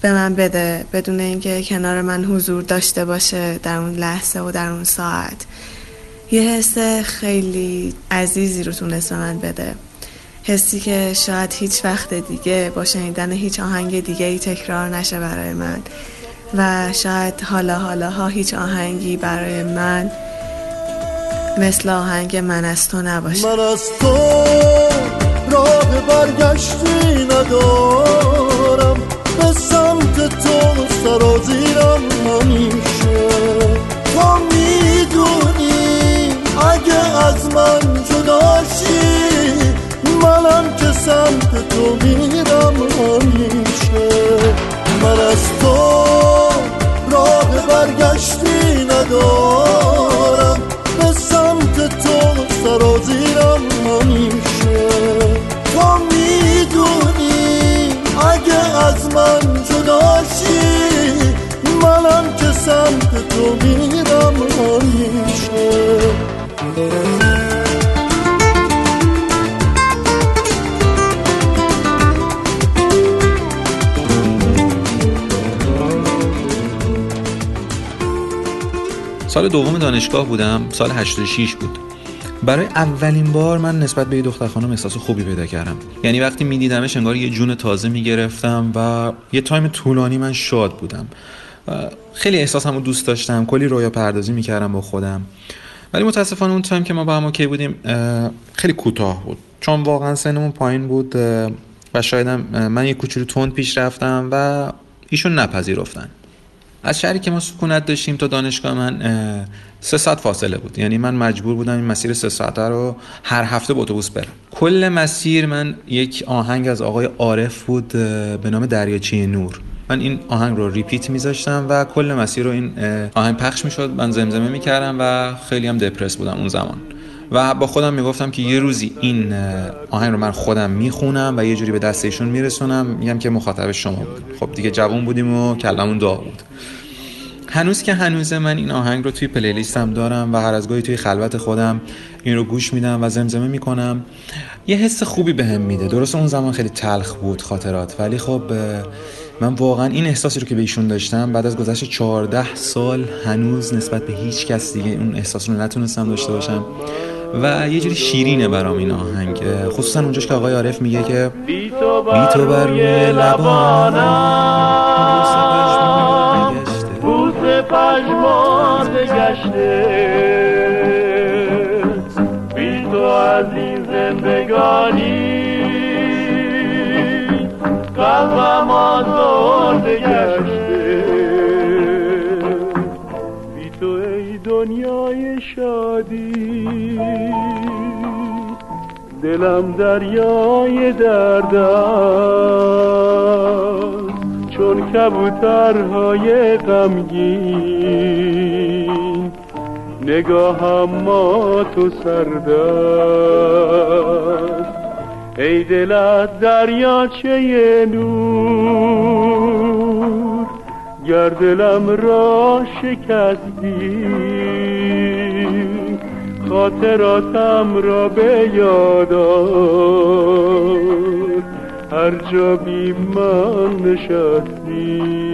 به 0.00 0.12
من 0.12 0.34
بده 0.34 0.84
بدون 0.92 1.20
اینکه 1.20 1.62
کنار 1.62 2.02
من 2.02 2.24
حضور 2.24 2.62
داشته 2.62 3.04
باشه 3.04 3.58
در 3.62 3.76
اون 3.76 3.94
لحظه 3.94 4.40
و 4.40 4.50
در 4.50 4.70
اون 4.70 4.84
ساعت. 4.84 5.46
یه 6.30 6.42
حس 6.42 6.78
خیلی 7.02 7.94
عزیزی 8.10 8.62
رو 8.62 8.72
تونست 8.72 9.10
به 9.10 9.16
من 9.18 9.38
بده. 9.38 9.74
حسی 10.50 10.80
که 10.80 11.14
شاید 11.14 11.52
هیچ 11.52 11.84
وقت 11.84 12.14
دیگه 12.14 12.72
با 12.74 12.84
شنیدن 12.84 13.32
هیچ 13.32 13.60
آهنگ 13.60 14.04
دیگه 14.04 14.26
ای 14.26 14.38
تکرار 14.38 14.88
نشه 14.88 15.20
برای 15.20 15.52
من. 15.52 15.82
و 16.56 16.92
شاید 16.92 17.40
حالا 17.40 17.78
حالا 17.78 18.10
ها 18.10 18.26
هیچ 18.26 18.54
آهنگی 18.54 19.16
برای 19.16 19.62
من 19.62 20.10
مثل 21.58 21.88
آهنگ 21.88 22.36
من 22.36 22.64
از 22.64 22.88
تو 22.88 23.02
نباشه. 23.02 23.46
من 23.46 23.60
از 23.60 23.82
تو 24.00 24.16
راه 25.50 26.00
برگشتی 26.08 27.24
ندارم. 27.24 29.02
به 29.38 29.52
سمت 29.52 30.28
تو 30.28 30.86
سرازیرم 31.04 32.02
همیشه. 32.26 33.28
تو 34.14 34.38
می‌دونی 34.38 36.32
اگه 36.72 37.16
از 37.26 37.44
من 37.54 38.04
جداشی 38.04 39.39
منم 40.22 40.76
که 40.76 40.92
سمت 40.92 41.68
تو 41.68 41.96
میرم 42.06 42.74
همیشه 42.98 44.08
من 45.02 45.20
از 45.20 45.42
تو 45.60 45.76
راه 47.10 47.66
برگشتی 47.68 48.84
ندارم. 48.84 50.60
به 50.98 51.12
سمت 51.12 51.76
تو 52.02 52.44
سرازیرم 52.64 53.62
همیشه 53.86 54.88
تو 55.74 55.98
می‌دونی 55.98 57.88
اگه 58.32 58.76
از 58.76 59.14
من 59.14 59.64
جداشی 59.64 60.60
منم 61.82 62.24
که 62.36 62.52
سمت 62.52 63.28
تو 63.28 63.44
میرم 63.66 64.34
همیشه 64.58 65.70
سال 79.30 79.48
دوم 79.48 79.78
دانشگاه 79.78 80.26
بودم 80.26 80.66
سال 80.70 80.90
86 80.90 81.54
بود. 81.54 81.78
برای 82.42 82.66
اولین 82.66 83.32
بار 83.32 83.58
من 83.58 83.78
نسبت 83.78 84.06
به 84.06 84.16
یه 84.16 84.22
دختر 84.22 84.46
خانم 84.46 84.70
احساس 84.70 84.96
خوبی 84.96 85.22
پیدا 85.22 85.46
کردم. 85.46 85.76
یعنی 86.04 86.20
وقتی 86.20 86.44
میدیدمش 86.44 86.96
انگار 86.96 87.16
یه 87.16 87.30
جون 87.30 87.54
تازه 87.54 87.88
می‌گرفتم 87.88 88.72
و 88.74 89.12
یه 89.32 89.40
تایم 89.40 89.68
طولانی 89.68 90.18
من 90.18 90.32
شاد 90.32 90.76
بودم. 90.76 91.06
خیلی 92.14 92.36
احساسمو 92.36 92.80
دوست 92.80 93.06
داشتم 93.06 93.46
کلی 93.46 93.68
رویا 93.68 93.90
پردازی 93.90 94.32
می‌کردم 94.32 94.72
با 94.72 94.80
خودم. 94.80 95.22
ولی 95.94 96.04
متاسفانه 96.04 96.52
اون 96.52 96.62
تایم 96.62 96.84
که 96.84 96.94
ما 96.94 97.04
با 97.04 97.16
هم 97.16 97.24
OK 97.24 97.46
بودیم 97.46 97.74
خیلی 98.52 98.72
کوتاه 98.72 99.24
بود. 99.24 99.38
چون 99.60 99.82
واقعا 99.82 100.14
سنمون 100.14 100.52
پایین 100.52 100.88
بود 100.88 101.16
و 101.94 102.02
شایدم 102.02 102.68
من 102.68 102.86
یه 102.86 102.94
کوچولو 102.94 103.26
تند 103.26 103.52
پیش 103.52 103.78
رفتم 103.78 104.28
و 104.32 104.66
ایشون 105.08 105.38
نپذیرفتن. 105.38 106.08
از 106.82 107.00
شهری 107.00 107.18
که 107.18 107.30
ما 107.30 107.40
سکونت 107.40 107.86
داشتیم 107.86 108.16
تا 108.16 108.26
دانشگاه 108.26 108.74
من 108.74 109.46
سه 109.80 109.98
ساعت 109.98 110.20
فاصله 110.20 110.58
بود. 110.58 110.78
یعنی 110.78 110.98
من 110.98 111.14
مجبور 111.14 111.54
بودم 111.54 111.72
این 111.72 111.84
مسیر 111.84 112.12
سه 112.12 112.28
ساعته 112.28 112.62
رو 112.62 112.96
هر 113.22 113.44
هفته 113.44 113.74
با 113.74 113.82
اتوبوس 113.82 114.10
برم. 114.10 114.26
کل 114.50 114.88
مسیر 114.88 115.46
من 115.46 115.74
یک 115.88 116.24
آهنگ 116.26 116.68
از 116.68 116.82
آقای 116.82 117.08
عارف 117.18 117.62
بود 117.62 117.88
به 117.88 118.50
نام 118.50 118.66
دریاچه 118.66 119.26
نور. 119.26 119.60
من 119.88 120.00
این 120.00 120.20
آهنگ 120.28 120.56
رو 120.56 120.70
ریپیت 120.70 121.10
میذاشتم 121.10 121.66
و 121.68 121.84
کل 121.84 122.12
مسیر 122.12 122.44
رو 122.44 122.50
این 122.50 122.72
آهنگ 123.14 123.36
پخش 123.36 123.64
می‌شد. 123.64 123.90
من 123.96 124.10
زمزمه 124.10 124.48
می‌کردم 124.48 124.96
و 125.00 125.34
خیلی 125.48 125.66
هم 125.66 125.78
دپرس 125.78 126.16
بودم 126.16 126.36
اون 126.36 126.48
زمان. 126.48 126.78
و 127.32 127.54
با 127.54 127.66
خودم 127.66 127.94
می‌گفتم 127.94 128.30
که 128.30 128.42
یه 128.42 128.60
روزی 128.60 128.92
این 129.00 129.34
آهنگ 129.90 130.12
رو 130.12 130.18
من 130.18 130.30
خودم 130.30 130.70
می‌خونم 130.70 131.34
و 131.36 131.44
یه 131.44 131.56
جوری 131.56 131.72
به 131.72 131.78
دست 131.78 132.04
ایشون 132.04 132.28
میرسونم 132.28 132.86
میگم 132.86 133.18
که 133.18 133.30
مخاطب 133.30 133.72
شما 133.72 133.96
بود. 133.96 134.24
خب 134.40 134.52
دیگه 134.54 134.70
جوون 134.70 135.04
بودیم 135.04 135.34
و 135.34 135.54
کلمون 135.54 135.98
دا 135.98 136.14
بود. 136.14 136.42
هنوز 137.48 137.82
که 137.82 137.94
هنوزه 137.94 138.38
من 138.38 138.56
این 138.56 138.70
آهنگ 138.70 139.04
رو 139.04 139.10
توی 139.10 139.28
پلیلیستم 139.28 139.92
دارم 139.92 140.34
و 140.34 140.36
هر 140.36 140.54
از 140.54 140.68
گاهی 140.68 140.82
توی 140.82 140.96
خلوت 140.96 141.36
خودم 141.36 141.80
این 142.22 142.36
رو 142.36 142.44
گوش 142.44 142.74
میدم 142.74 143.02
و 143.02 143.08
زمزمه 143.08 143.48
می‌کنم. 143.48 144.04
یه 144.66 144.76
حس 144.76 145.02
خوبی 145.02 145.32
بهم 145.32 145.48
به 145.48 145.58
میده. 145.58 145.88
درست 145.88 146.14
اون 146.14 146.26
زمان 146.26 146.52
خیلی 146.52 146.68
تلخ 146.68 147.14
بود 147.14 147.42
خاطرات 147.42 147.94
ولی 147.98 148.18
خب 148.18 148.42
من 149.40 149.54
واقعا 149.54 149.86
این 149.86 150.06
احساسی 150.06 150.40
رو 150.40 150.46
که 150.46 150.54
به 150.54 150.60
ایشون 150.60 150.86
داشتم 150.86 151.32
بعد 151.32 151.46
از 151.46 151.56
گذشت 151.56 151.84
14 151.84 152.54
سال 152.54 153.04
هنوز 153.24 153.74
نسبت 153.74 154.06
به 154.06 154.12
هیچ 154.12 154.46
کس 154.46 154.72
دیگه 154.72 154.90
اون 154.90 155.14
احساس 155.14 155.48
رو 155.48 155.60
نتونستم 155.60 156.08
داشته 156.08 156.32
باشم. 156.32 156.64
و 157.34 157.68
یه 157.68 157.80
جوری 157.80 157.94
شیرینه 157.94 158.48
برام 158.48 158.76
این 158.76 158.90
آهنگ. 158.90 159.42
خصوصا 159.68 160.00
اونجاش 160.00 160.26
که 160.26 160.34
آقای 160.34 160.54
عارف 160.54 160.82
میگه 160.82 161.02
که 161.02 161.30
بی 161.46 161.70
تو 161.70 162.02
بر 162.46 162.66
روی 162.66 163.12
لبانم 163.12 164.50
بوس 167.02 167.34
پشمان 167.70 168.90
گشته 168.94 169.86
بی 172.56 172.82
تو 172.92 173.02
از 173.02 173.46
این 173.54 173.84
زندگانی 173.84 175.40
قلبم 177.96 178.70
آزرده 178.70 179.96
گشته. 179.96 181.04
بی 183.56 183.70
تو 183.80 183.86
ای 183.86 184.38
دنیای 184.38 185.40
شادی 185.56 186.09
دلم 189.22 189.72
دریای 189.72 190.92
درد 190.92 191.52
چون 194.50 194.92
کبوترهای 194.92 196.56
غمگین 196.56 198.00
نگاهم 200.06 200.90
ما 201.04 201.64
تو 201.74 201.90
سردست. 201.90 203.10
ای 205.38 205.64
دلت 205.64 206.40
دریاچه 206.40 207.86
نور 207.92 209.40
گر 211.06 211.28
دلم 211.28 211.88
را 211.88 212.62
شکستی 212.82 214.39
خاطراتم 216.50 217.76
را 217.82 218.08
به 218.08 218.50
یادار 218.54 219.50
هر 221.92 222.10
جا 222.32 222.56
بی 222.56 222.92
من 222.92 223.76
نشستی 223.76 225.29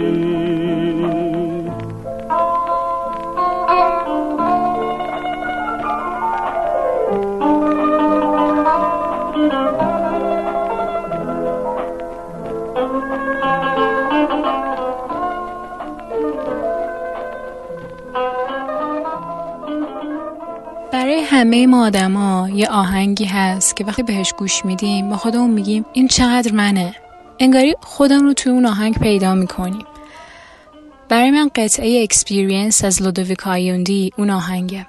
همه 21.37 21.67
ما 21.67 21.85
آدما 21.85 22.49
یه 22.49 22.67
آهنگی 22.67 23.25
هست 23.25 23.75
که 23.75 23.83
وقتی 23.83 24.03
بهش 24.03 24.33
گوش 24.37 24.65
میدیم 24.65 25.09
با 25.09 25.17
خودمون 25.17 25.49
میگیم 25.49 25.85
این 25.93 26.07
چقدر 26.07 26.51
منه. 26.51 26.95
انگاری 27.39 27.75
خودم 27.81 28.23
رو 28.23 28.33
توی 28.33 28.51
اون 28.51 28.65
آهنگ 28.65 28.99
پیدا 28.99 29.35
می‌کنیم. 29.35 29.85
برای 31.09 31.31
من 31.31 31.49
قطعه 31.55 32.03
Experience 32.03 32.83
از 32.85 33.01
لودویکو 33.01 33.47
اناودی 33.47 34.11
اون 34.17 34.29
آهنگه. 34.29 34.87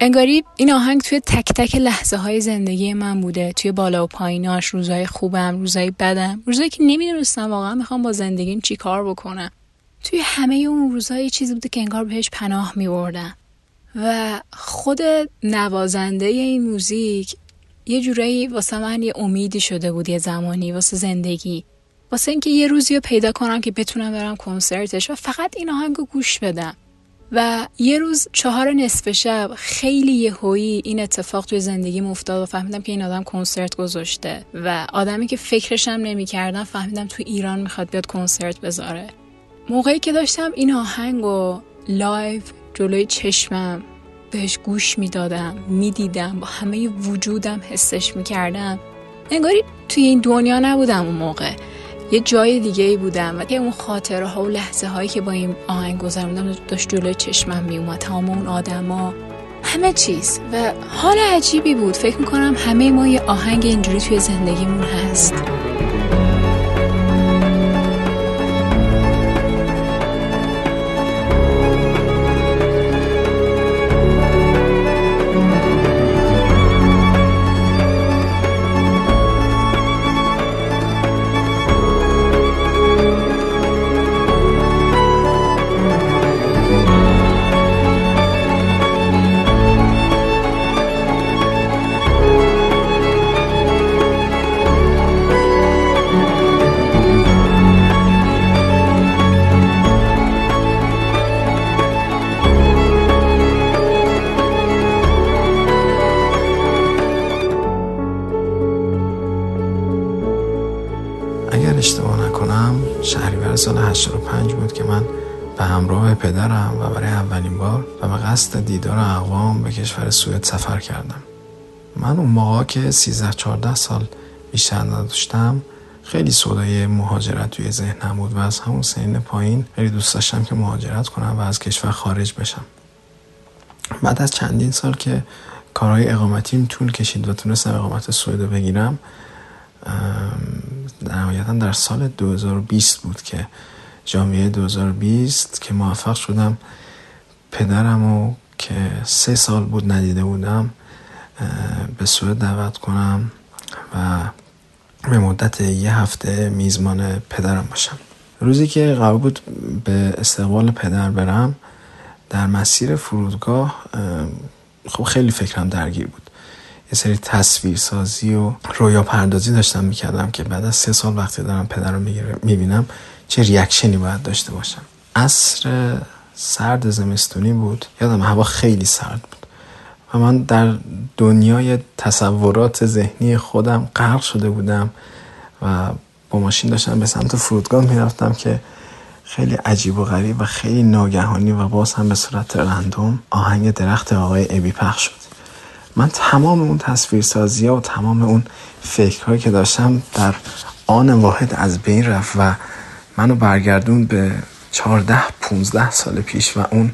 انگاری 0.00 0.44
این 0.56 0.72
آهنگ 0.72 1.00
توی 1.00 1.20
تک 1.20 1.52
تک 1.52 1.76
لحظه 1.76 2.16
های 2.16 2.40
زندگی 2.40 2.94
من 2.94 3.20
بوده. 3.20 3.52
توی 3.52 3.72
بالا 3.72 4.04
و 4.04 4.06
پاییناش 4.06 4.66
روزای 4.66 5.06
خوبم 5.06 5.58
روزای 5.60 5.90
بدم. 5.90 6.42
روزایی 6.46 6.70
که 6.70 6.84
نمی‌دونستم 6.84 7.50
واقعا 7.50 7.74
می‌خوام 7.74 8.02
با 8.02 8.12
زندگیم 8.12 8.60
چی 8.60 8.76
کار 8.76 9.04
بکنم. 9.04 9.50
توی 10.04 10.20
همه 10.22 10.54
اون 10.54 10.92
روزای 10.92 11.30
چیزی 11.30 11.54
بوده 11.54 11.68
که 11.68 11.80
انگار 11.80 12.04
بهش 12.04 12.30
پناه 12.32 12.72
میبردم. 12.76 13.34
و 13.96 14.40
خود 14.52 15.00
نوازنده 15.42 16.26
این 16.26 16.70
موزیک 16.70 17.36
یه 17.86 18.00
جورایی 18.00 18.46
واسه 18.46 18.78
من 18.78 19.02
یه 19.02 19.12
امیدی 19.16 19.60
شده 19.60 19.92
بود 19.92 20.08
یه 20.08 20.18
زمانی 20.18 20.72
واسه 20.72 20.96
زندگی. 20.96 21.64
واسه 22.12 22.30
اینکه 22.30 22.50
یه 22.50 22.66
روزی 22.66 22.94
رو 22.94 23.00
پیدا 23.00 23.32
کنم 23.32 23.60
که 23.60 23.70
بتونم 23.70 24.12
برم 24.12 24.36
کنسرتش 24.36 25.10
و 25.10 25.14
فقط 25.14 25.56
این 25.56 25.70
آهنگ 25.70 25.96
گوش 25.96 26.38
بدم. 26.38 26.76
و 27.32 27.66
یه 27.78 27.98
روز 27.98 28.28
چهار 28.32 28.72
نصف 28.72 29.10
شب 29.10 29.50
خیلی 29.56 30.12
یهویی 30.12 30.82
این 30.84 31.00
اتفاق 31.00 31.44
توی 31.44 31.60
زندگی 31.60 32.00
افتاد 32.00 32.42
و 32.42 32.46
فهمیدم 32.46 32.82
که 32.82 32.92
این 32.92 33.02
آدم 33.02 33.22
کنسرت 33.22 33.76
گذاشته 33.76 34.44
و 34.54 34.86
آدمی 34.92 35.26
که 35.26 35.36
فکرشم 35.36 35.90
نمی‌کردم 35.90 36.64
فهمیدم 36.64 37.06
تو 37.06 37.22
ایران 37.26 37.60
می‌خواد 37.60 37.90
بیاد 37.90 38.06
کنسرت 38.06 38.60
بذاره. 38.60 39.06
موقعی 39.70 39.98
که 39.98 40.12
داشتم 40.12 40.52
این 40.54 40.72
آهنگ 40.72 41.24
و 41.24 41.60
live 41.88 42.42
جلوی 42.78 43.06
چشمم 43.06 43.82
بهش 44.30 44.58
گوش 44.58 44.98
می‌دادم 44.98 45.54
می‌دیدم 45.68 46.36
با 46.40 46.46
همه 46.46 46.88
وجودم 46.88 47.60
حسش 47.70 48.16
می‌کردم. 48.16 48.78
انگاری 49.30 49.64
توی 49.88 50.02
این 50.02 50.20
دنیا 50.20 50.58
نبودم 50.58 51.04
اون 51.04 51.14
موقع. 51.14 51.50
یه 52.12 52.20
جای 52.20 52.60
دیگه 52.60 52.84
ای 52.84 52.96
بودم 52.96 53.38
و 53.38 53.44
اون 53.50 53.70
خاطره 53.70 54.26
ها 54.26 54.42
و 54.42 54.48
لحظه 54.48 54.86
هایی 54.86 55.08
که 55.08 55.20
با 55.20 55.32
این 55.32 55.56
آهنگ 55.68 55.98
گذروندم 55.98 56.52
داشت 56.68 56.88
جلوی 56.88 57.14
چشمم 57.14 57.62
میومد 57.62 57.98
تمام 57.98 58.30
اون 58.30 58.46
آدما 58.46 59.14
همه 59.62 59.92
چیز. 59.92 60.40
و 60.52 60.72
حال 60.88 61.18
عجیبی 61.18 61.74
بود. 61.74 61.96
فکر 61.96 62.18
می‌کنم 62.18 62.54
همه 62.58 62.90
ما 62.90 63.06
یه 63.06 63.20
آهنگ 63.20 63.64
اینجوری 63.64 64.00
توی 64.00 64.20
زندگیمون 64.20 64.82
هست. 64.82 65.34
پدرم 116.26 116.78
و 116.80 116.88
برای 116.88 117.08
اولین 117.08 117.58
بار 117.58 117.86
و 118.02 118.08
به 118.08 118.16
قصد 118.16 118.64
دیدار 118.64 118.98
اقوام 118.98 119.62
به 119.62 119.70
کشور 119.70 120.10
سوئد 120.10 120.44
سفر 120.44 120.78
کردم. 120.78 121.22
من 121.96 122.18
اون 122.18 122.30
موقع 122.30 122.64
که 122.64 122.90
13 122.90 123.30
14 123.30 123.74
سال 123.74 124.06
بیشتر 124.52 124.76
نداشتم 124.76 125.62
خیلی 126.02 126.30
صدای 126.30 126.86
مهاجرت 126.86 127.50
توی 127.50 127.70
ذهنم 127.70 128.16
بود 128.16 128.32
و 128.32 128.38
از 128.38 128.60
همون 128.60 128.82
سین 128.82 129.18
پایین 129.18 129.64
خیلی 129.76 129.90
دوست 129.90 130.14
داشتم 130.14 130.44
که 130.44 130.54
مهاجرت 130.54 131.08
کنم 131.08 131.36
و 131.38 131.40
از 131.40 131.58
کشور 131.58 131.90
خارج 131.90 132.34
بشم. 132.38 132.64
بعد 134.02 134.22
از 134.22 134.30
چندین 134.30 134.70
سال 134.70 134.94
که 134.94 135.22
کارهای 135.74 136.08
اقامتیم 136.08 136.66
طول 136.66 136.92
کشید 136.92 137.28
و 137.28 137.32
تونستم 137.32 137.74
اقامت 137.74 138.10
سوئد 138.10 138.50
بگیرم 138.50 138.98
نهایتا 141.02 141.52
در 141.52 141.72
سال 141.72 142.08
2020 142.08 143.02
بود 143.02 143.22
که 143.22 143.46
جامعه 144.06 144.48
2020 144.48 145.60
که 145.60 145.74
موفق 145.74 146.14
شدم 146.14 146.56
پدرم 147.52 148.04
رو 148.04 148.34
که 148.58 148.74
سه 149.04 149.34
سال 149.34 149.64
بود 149.64 149.92
ندیده 149.92 150.24
بودم 150.24 150.70
به 151.98 152.06
سوئد 152.06 152.38
دعوت 152.38 152.78
کنم 152.78 153.30
و 153.94 154.20
به 155.10 155.18
مدت 155.18 155.60
یه 155.60 155.98
هفته 155.98 156.48
میزمان 156.48 157.22
پدرم 157.30 157.66
باشم. 157.70 157.98
روزی 158.40 158.66
که 158.66 158.94
قرار 158.94 159.18
بود 159.18 159.40
به 159.84 160.14
استقبال 160.18 160.70
پدر 160.70 161.10
برم 161.10 161.54
در 162.30 162.46
مسیر 162.46 162.96
فرودگاه 162.96 163.84
خب 164.88 165.04
خیلی 165.04 165.30
فکرم 165.30 165.68
درگیر 165.68 166.06
بود. 166.06 166.30
یه 166.92 166.98
سری 166.98 167.16
تصویر 167.16 167.76
سازی 167.76 168.34
و 168.34 168.52
رویا 168.78 169.02
پردازی 169.02 169.52
داشتم 169.52 169.84
می‌کردم 169.84 170.30
که 170.30 170.44
بعد 170.44 170.64
از 170.64 170.76
سه 170.76 170.92
سال 170.92 171.16
وقتی 171.16 171.42
دارم 171.42 171.66
پدر 171.66 171.92
رو 171.92 172.00
می‌بینم 172.42 172.86
چه 173.28 173.42
ریاکشنی 173.42 173.96
باید 173.96 174.22
داشته 174.22 174.52
باشم. 174.52 174.82
عصر 175.16 175.96
سرد 176.34 176.90
زمستونی 176.90 177.52
بود. 177.52 177.86
یادم 178.00 178.22
هوا 178.22 178.42
خیلی 178.42 178.84
سرد 178.84 179.20
بود. 179.20 179.46
و 180.14 180.18
من 180.18 180.38
در 180.38 180.74
دنیای 181.16 181.78
تصورات 181.96 182.86
ذهنی 182.86 183.36
خودم 183.36 183.88
غرق 183.96 184.20
شده 184.20 184.50
بودم 184.50 184.90
و 185.62 185.90
با 186.30 186.38
ماشین 186.38 186.70
داشتم 186.70 187.00
به 187.00 187.06
سمت 187.06 187.36
فرودگاه 187.36 187.84
می‌رفتم 187.84 188.32
که 188.32 188.60
خیلی 189.24 189.54
عجیب 189.54 189.98
و 189.98 190.04
غریب 190.04 190.40
و 190.40 190.44
خیلی 190.44 190.82
ناگهانی 190.82 191.52
و 191.52 191.68
باز 191.68 191.94
هم 191.94 192.08
به 192.08 192.14
صورت 192.14 192.56
رندوم 192.56 193.18
آهنگ 193.30 193.70
درخت 193.70 194.12
آقای 194.12 194.46
ابی 194.58 194.72
پخش 194.72 195.02
شد. 195.02 195.12
من 195.96 196.08
تمام 196.08 196.60
اون 196.60 196.78
تصویرسازی 196.78 197.66
ها 197.66 197.76
و 197.76 197.80
تمام 197.80 198.22
اون 198.22 198.44
فکرهایی 198.82 199.40
که 199.40 199.50
داشتم 199.50 200.02
در 200.14 200.34
آن 200.86 201.10
واحد 201.10 201.54
از 201.54 201.78
بین 201.78 202.06
رفت 202.06 202.36
و 202.38 202.54
منو 203.16 203.34
برگردون 203.34 204.04
به 204.04 204.32
14 204.72 205.18
15 205.40 205.90
سال 205.90 206.20
پیش 206.20 206.56
و 206.56 206.64
اون 206.70 206.90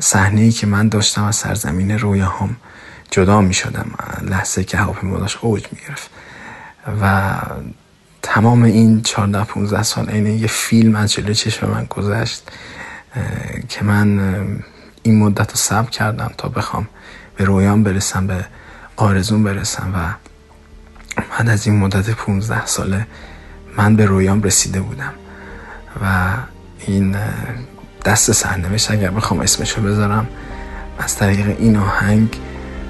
صحنه 0.00 0.40
ای 0.40 0.50
که 0.50 0.66
من 0.66 0.88
داشتم 0.88 1.24
از 1.24 1.36
سرزمین 1.36 1.98
رویاهام 1.98 2.56
جدا 3.10 3.40
می 3.40 3.54
شدم 3.54 3.90
لحظه 4.22 4.64
که 4.64 4.76
هواپیما 4.76 5.18
داشت 5.18 5.38
اوج 5.40 5.66
می 5.72 5.78
گرفت 5.88 6.10
و 7.02 7.32
تمام 8.22 8.62
این 8.62 9.02
14 9.02 9.44
15 9.44 9.82
سال 9.82 10.08
عین 10.08 10.26
یه 10.26 10.46
فیلم 10.46 10.96
از 10.96 11.12
جلوی 11.12 11.34
چشم 11.34 11.70
من 11.70 11.84
گذشت 11.84 12.42
که 13.68 13.84
من 13.84 14.20
این 15.02 15.18
مدت 15.18 15.50
رو 15.50 15.56
صبر 15.56 15.90
کردم 15.90 16.30
تا 16.38 16.48
بخوام 16.48 16.88
به 17.36 17.44
رویان 17.44 17.82
برسم 17.82 18.26
به 18.26 18.44
آرزون 18.96 19.44
برسم 19.44 19.92
و 19.94 20.14
بعد 21.30 21.48
از 21.48 21.66
این 21.66 21.76
مدت 21.76 22.10
15 22.10 22.66
ساله 22.66 23.06
من 23.76 23.96
به 23.96 24.06
رویان 24.06 24.42
رسیده 24.42 24.80
بودم. 24.80 25.12
و 26.02 26.06
این 26.86 27.16
دست 28.04 28.32
سرنوشت 28.32 28.90
اگر 28.90 29.10
بخوام 29.10 29.40
اسمشو 29.40 29.82
بذارم 29.82 30.26
از 30.98 31.16
طریق 31.16 31.56
این 31.58 31.76
آهنگ 31.76 32.36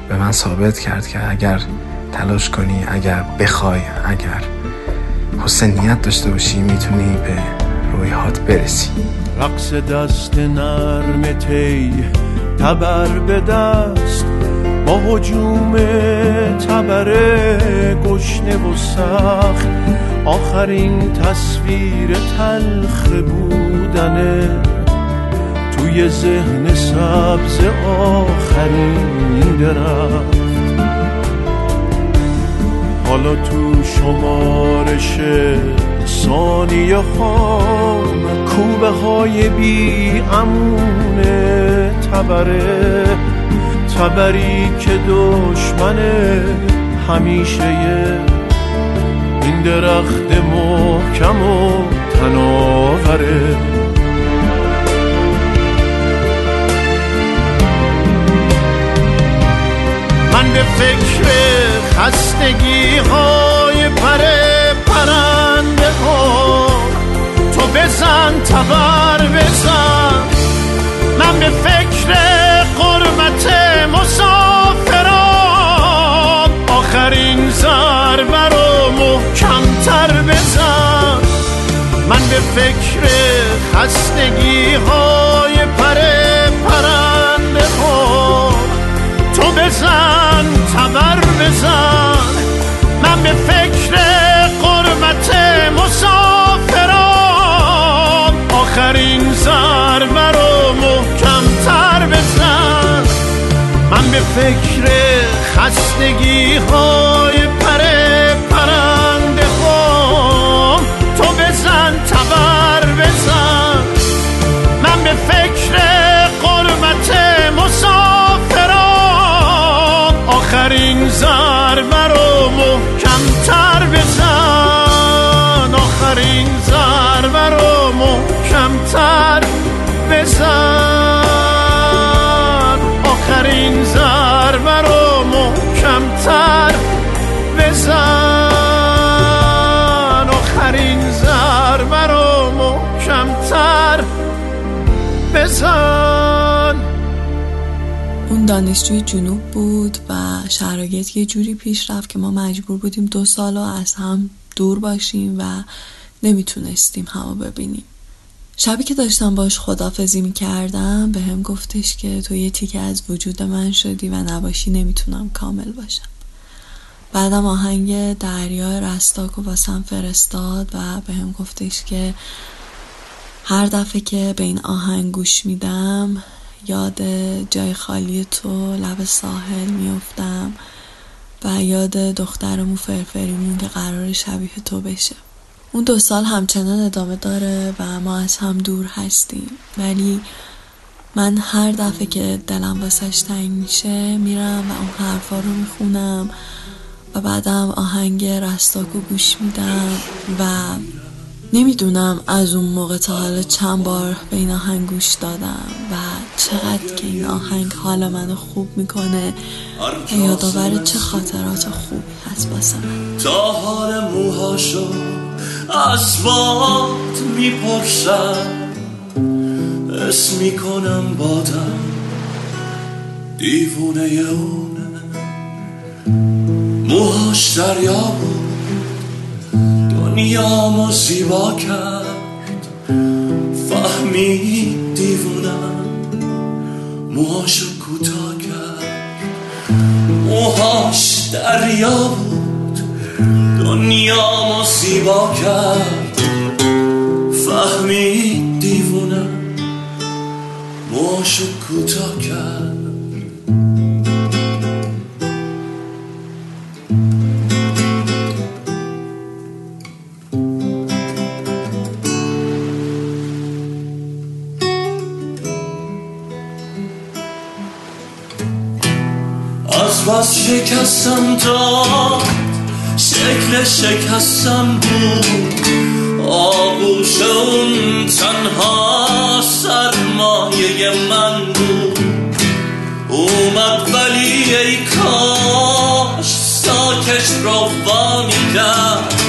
به 0.08 0.16
من 0.16 0.32
ثابت 0.32 0.78
کرد 0.78 1.06
که 1.06 1.30
اگر 1.30 1.60
تلاش 2.12 2.50
کنی 2.50 2.84
اگر 2.88 3.24
بخوای 3.38 3.80
اگر 4.04 4.42
حسن 5.44 5.70
نیت 5.70 6.02
داشته 6.02 6.30
باشی 6.30 6.58
می‌تونی 6.58 7.16
به 7.16 7.42
رویهات 7.92 8.40
برسی. 8.40 8.90
رقص 9.40 9.72
دست 9.72 10.38
نرم 10.38 11.22
تی 11.22 12.04
تبر 12.58 13.18
به 13.18 13.40
دست 13.40 14.24
با 14.86 14.98
حجوم 14.98 15.76
تبر 16.56 17.14
گشنه 17.94 18.56
و 18.56 18.76
سخت. 18.76 19.68
آخرین 20.24 21.12
تصویر 21.12 22.16
تلخ 22.38 23.09
بودنه 23.09 24.62
توی 25.76 26.09
ذهن 26.09 26.74
سبز 26.74 27.61
آخرین 27.87 29.56
درخت. 29.61 30.40
حالا 33.09 33.35
تو 33.35 33.83
شمارش 33.83 35.18
ثانیه 36.06 36.96
خام 36.96 38.24
کوبه 38.46 38.88
های 38.88 39.48
بی 39.48 40.22
امونه 40.33 41.90
تبره 42.12 43.04
تبری 43.98 44.68
که 44.78 44.90
دشمن 45.09 45.98
همیشه 47.09 48.29
درخت 49.64 50.31
محکم 50.33 51.42
و 51.42 51.85
تناوره. 52.14 53.57
من 60.33 60.53
به 60.53 60.62
فکر 60.62 61.25
خستگی 61.94 62.96
های 62.96 63.88
پر 63.88 64.18
پرنده 64.87 65.90
ها. 66.05 66.66
تو 67.53 67.61
بزن 67.61 68.40
تبر 68.40 69.27
بزن. 69.27 70.25
من 71.18 71.40
به 71.40 71.51
فکر 71.51 72.14
قربت 72.79 73.46
مسافران 73.92 74.99
آخرین 76.90 77.50
ضربه 77.50 78.48
رو 78.48 78.90
محکمتر 78.92 80.22
بزن 80.22 81.18
من 82.09 82.29
به 82.31 82.40
فکر 82.55 83.00
خستگی 83.74 84.74
های 84.74 85.55
پر 85.55 85.94
پرنده 86.68 87.66
ها 87.81 88.55
تو 89.35 89.42
بزن 89.42 90.44
تبر 90.74 91.20
بزن. 91.40 92.18
من 93.03 93.22
به 93.22 93.33
فکر 93.33 93.96
قربت 94.62 95.35
مسافران. 95.79 96.90
آخرین 98.53 99.33
ضربه 99.33 100.31
رو 100.33 100.72
محکمتر 100.72 102.07
بزن. 102.07 102.99
من 103.90 104.11
به 104.11 104.20
فکر 104.20 104.87
خستگی 105.57 106.57
های 106.57 107.46
پر 107.46 107.81
پرنده 108.50 108.99
دانشجوی 148.50 149.00
جنوب 149.00 149.40
بود 149.50 149.98
و 150.08 150.40
شرایط 150.48 151.16
یه 151.16 151.26
جوری 151.26 151.54
پیش 151.54 151.90
رفت 151.90 152.08
که 152.08 152.18
ما 152.18 152.30
مجبور 152.30 152.78
بودیم 152.78 153.06
دو 153.06 153.24
سال 153.24 153.56
از 153.56 153.94
هم 153.94 154.30
دور 154.56 154.78
باشیم 154.78 155.38
و 155.38 155.62
نمی‌تونستیم 156.22 157.06
همو 157.08 157.34
ببینیم. 157.34 157.82
شبی 158.56 158.84
که 158.84 158.94
داشتم 158.94 159.34
باش 159.34 159.58
خدافزی 159.58 160.20
می‌کردم 160.20 161.12
به 161.12 161.20
هم 161.20 161.42
گفتش 161.42 161.96
که 161.96 162.22
تو 162.22 162.34
یه 162.34 162.50
تیکه 162.50 162.78
از 162.78 163.02
وجود 163.08 163.42
من 163.42 163.72
شدی 163.72 164.08
و 164.08 164.14
نباشی 164.14 164.70
نمی‌تونم 164.70 165.30
کامل 165.30 165.72
باشم. 165.72 166.08
بعدم 167.12 167.46
آهنگ 167.46 168.18
دریا 168.18 168.78
رستاک 168.78 169.38
و 169.38 169.42
واسم 169.42 169.84
فرستاد 169.86 170.70
و 170.74 171.00
به 171.00 171.12
هم 171.12 171.32
گفتش 171.32 171.84
که 171.84 172.14
هر 173.44 173.66
دفعه 173.66 174.00
که 174.00 174.34
به 174.36 174.44
این 174.44 174.58
آهنگ 174.58 175.12
گوش 175.12 175.46
میدم 175.46 176.22
یاد 176.66 177.03
جای 177.51 177.75
خالی 177.75 178.27
تو 178.31 178.77
لب 178.77 179.05
ساحل 179.05 179.70
میفتم 179.70 180.53
و 181.44 181.62
یاد 181.62 181.90
دخترمون 181.90 182.77
فرفریمون 182.77 183.59
که 183.59 183.66
قرار 183.66 184.12
شبیه 184.12 184.51
تو 184.64 184.81
بشه. 184.81 185.16
اون 185.73 185.85
دو 185.85 185.99
سال 185.99 186.25
همچنان 186.25 186.81
ادامه 186.81 187.16
داره 187.16 187.75
و 187.79 188.01
ما 188.01 188.16
از 188.18 188.37
هم 188.37 188.59
دور 188.59 188.87
هستیم. 188.87 189.51
ولی 189.79 190.20
من 191.14 191.38
هر 191.38 191.73
دفعه 191.73 192.07
که 192.07 192.42
دلم 192.46 192.83
واسش 192.83 193.23
تنگ 193.23 193.51
میشه 193.51 194.16
میرم 194.16 194.70
و 194.70 194.75
اون 194.75 195.09
حرفا 195.09 195.40
رو 195.40 195.53
می‌خونم 195.53 196.31
و 197.14 197.20
بعدم 197.20 197.70
آهنگ 197.70 198.25
رستاکو 198.25 199.01
گوش 199.01 199.37
میدم 199.40 199.88
و 200.38 200.44
نمی‌دونم 201.53 202.20
از 202.27 202.55
اون 202.55 202.64
موقع 202.64 202.99
تا 202.99 203.16
حالا 203.16 203.42
چند 203.42 203.85
بار 203.85 204.16
به 204.31 204.37
این 204.37 204.51
آهنگ 204.51 204.88
گوش 204.88 205.14
دادم 205.14 205.66
و 205.92 205.94
چقدر 206.44 206.94
که 206.96 207.07
این 207.07 207.24
آهنگ 207.24 207.72
حال 207.72 208.09
منو 208.09 208.35
خوب 208.35 208.68
می‌کنه. 208.76 209.33
یادآور 210.26 210.83
چه 210.85 210.98
خاطرات 210.98 211.66
خوبی 211.68 212.03
هست 212.31 212.50
باسه 212.50 212.76
من. 212.76 213.18
تا 213.18 213.53
حال 213.53 214.11
موهاشو 214.11 214.87
از 215.94 216.22
باد 216.24 217.18
می‌پرسم 217.37 218.46
اسم 220.09 220.37
می‌کنم 220.37 221.14
بادم 221.18 221.79
دیوونه 223.38 224.00
اونه 224.03 224.87
موهاش 226.88 227.59
دریا 227.59 228.00
بود. 228.00 228.40
دنیامو 229.90 230.92
زیبا 230.92 231.53
کرد. 231.53 232.07
فهمید 233.70 234.94
دیوونم. 234.94 235.89
موهاشو 237.11 237.66
کوتاه 237.79 238.38
کرد. 238.38 238.85
موهاش 240.25 241.29
دریا 241.33 242.09
بود. 242.09 242.79
دنیامو 243.59 244.64
زیبا 244.64 245.35
کرد. 245.42 246.23
فهمید 247.46 248.61
دیوونم 248.61 249.29
موهاشو 250.92 251.44
کوتاه 251.68 252.18
کرد. 252.18 252.60
بس 270.11 270.38
شکستم 270.46 271.37
داد 271.37 272.23
شکل 272.96 273.64
شکستم 273.64 274.81
بود. 274.81 275.27
آغوش 276.29 277.23
اون 277.23 278.07
تنها 278.07 279.40
سرمایه 279.42 280.90
من 281.11 281.44
بود. 281.44 281.99
اومد 283.09 283.94
ولی 283.94 284.55
ای 284.55 284.77
کاش 284.77 286.27
ساکش 286.37 287.31
را 287.44 287.70
وانی 287.85 288.55
کرد. 288.55 289.23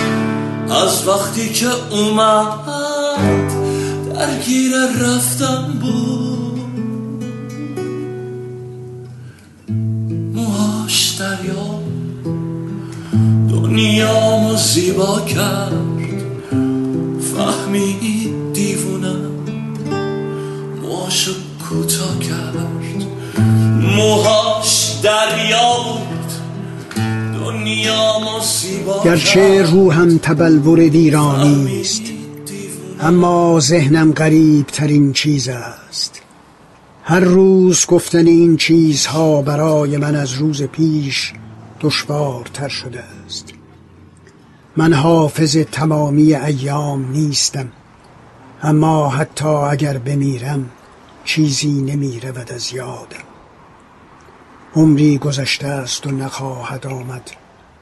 از 0.72 1.08
وقتی 1.08 1.54
که 1.54 1.70
اومد 1.92 2.48
درگیر 4.14 4.72
رفتم 5.02 5.80
بود. 5.82 6.21
دنیامو 13.72 14.56
زیبا 14.56 15.22
کرد. 15.22 15.72
فهمید 17.36 18.54
دیوونم 18.54 19.32
موهاشو 20.82 21.32
کوتاه 21.70 22.20
کرد. 22.20 22.56
موهاش 23.96 24.96
دریا 25.04 25.74
بود. 25.84 26.32
دنیامو 27.40 28.40
زیبا 28.40 29.04
گرچه 29.06 29.62
روحم 29.62 30.18
تبلور 30.18 30.80
ویرانی 30.80 31.82
است 31.82 32.02
اما 33.00 33.60
ذهنم 33.60 34.12
غریب 34.12 34.68
ترین 34.68 35.14
چیز 35.14 35.50
است. 35.50 36.22
هر 37.04 37.20
روز 37.20 37.86
گفتن 37.86 38.28
این 38.28 38.58
چیزها 38.58 39.42
برای 39.42 39.98
من 39.98 40.16
از 40.16 40.34
روز 40.34 40.64
پیش 40.64 41.34
دشوارتر 41.82 42.70
شده 42.70 43.04
من 44.78 44.94
حافظ 44.94 45.58
تمامی 45.58 46.36
ایام 46.36 47.12
نیستم 47.12 47.72
اما 48.64 49.10
حتی 49.10 49.48
اگر 49.48 49.98
بمیرم 49.98 50.70
چیزی 51.24 51.82
نمی 51.82 52.20
رود 52.20 52.52
از 52.52 52.74
یادم. 52.74 53.24
عمری 54.76 55.18
گذشته 55.18 55.68
است 55.68 56.08
و 56.08 56.12
نخواهد 56.12 56.88
آمد 56.88 57.32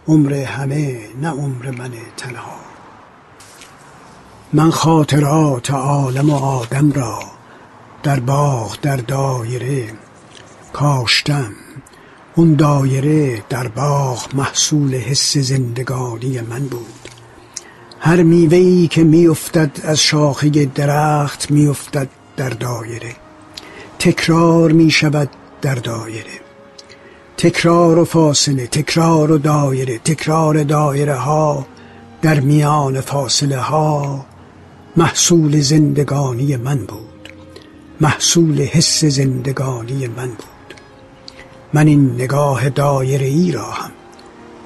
عمر 0.07 0.33
همه 0.33 0.99
نه 1.21 1.29
عمر 1.29 1.71
من 1.71 1.91
تنها. 2.17 2.59
من 4.53 4.71
خاطرات 4.71 5.71
عالم 5.71 6.29
و 6.29 6.35
آدم 6.35 6.91
را 6.91 7.19
در 8.03 8.19
باغ 8.19 8.77
در 8.81 8.97
دایره 8.97 9.93
کاشتم. 10.73 11.51
اون 12.39 12.53
دایره 12.55 13.43
در 13.49 13.67
باغ 13.67 14.35
محصول 14.35 14.95
حس 14.95 15.37
زندگانی 15.37 16.41
من 16.41 16.59
بود. 16.59 17.09
هر 17.99 18.23
میوه‌ای 18.23 18.87
که 18.87 19.03
میافتد 19.03 19.71
از 19.83 19.99
شاخه 19.99 20.49
درخت 20.49 21.51
میافتد 21.51 22.09
در 22.37 22.49
دایره. 22.49 23.15
تکرار 23.99 24.71
می 24.71 24.91
شود 24.91 25.29
در 25.61 25.75
دایره. 25.75 26.39
تکرار 27.37 27.97
و 27.97 28.05
فاصله 28.05 28.67
تکرار 28.67 29.31
و 29.31 29.37
دایره 29.37 29.97
تکرار 29.97 30.63
دایره 30.63 31.15
ها 31.15 31.65
در 32.21 32.39
میان 32.39 33.01
فاصله 33.01 33.57
ها 33.57 34.25
محصول 34.97 35.61
زندگانی 35.61 36.55
من 36.55 36.77
بود. 36.77 37.29
محصول 38.01 38.61
حس 38.61 39.05
زندگانی 39.05 40.07
من 40.07 40.27
بود. 40.27 40.58
من 41.73 41.87
این 41.87 42.11
نگاه 42.11 42.69
دایره 42.69 43.25
ای 43.25 43.51
را 43.51 43.71
هم 43.71 43.91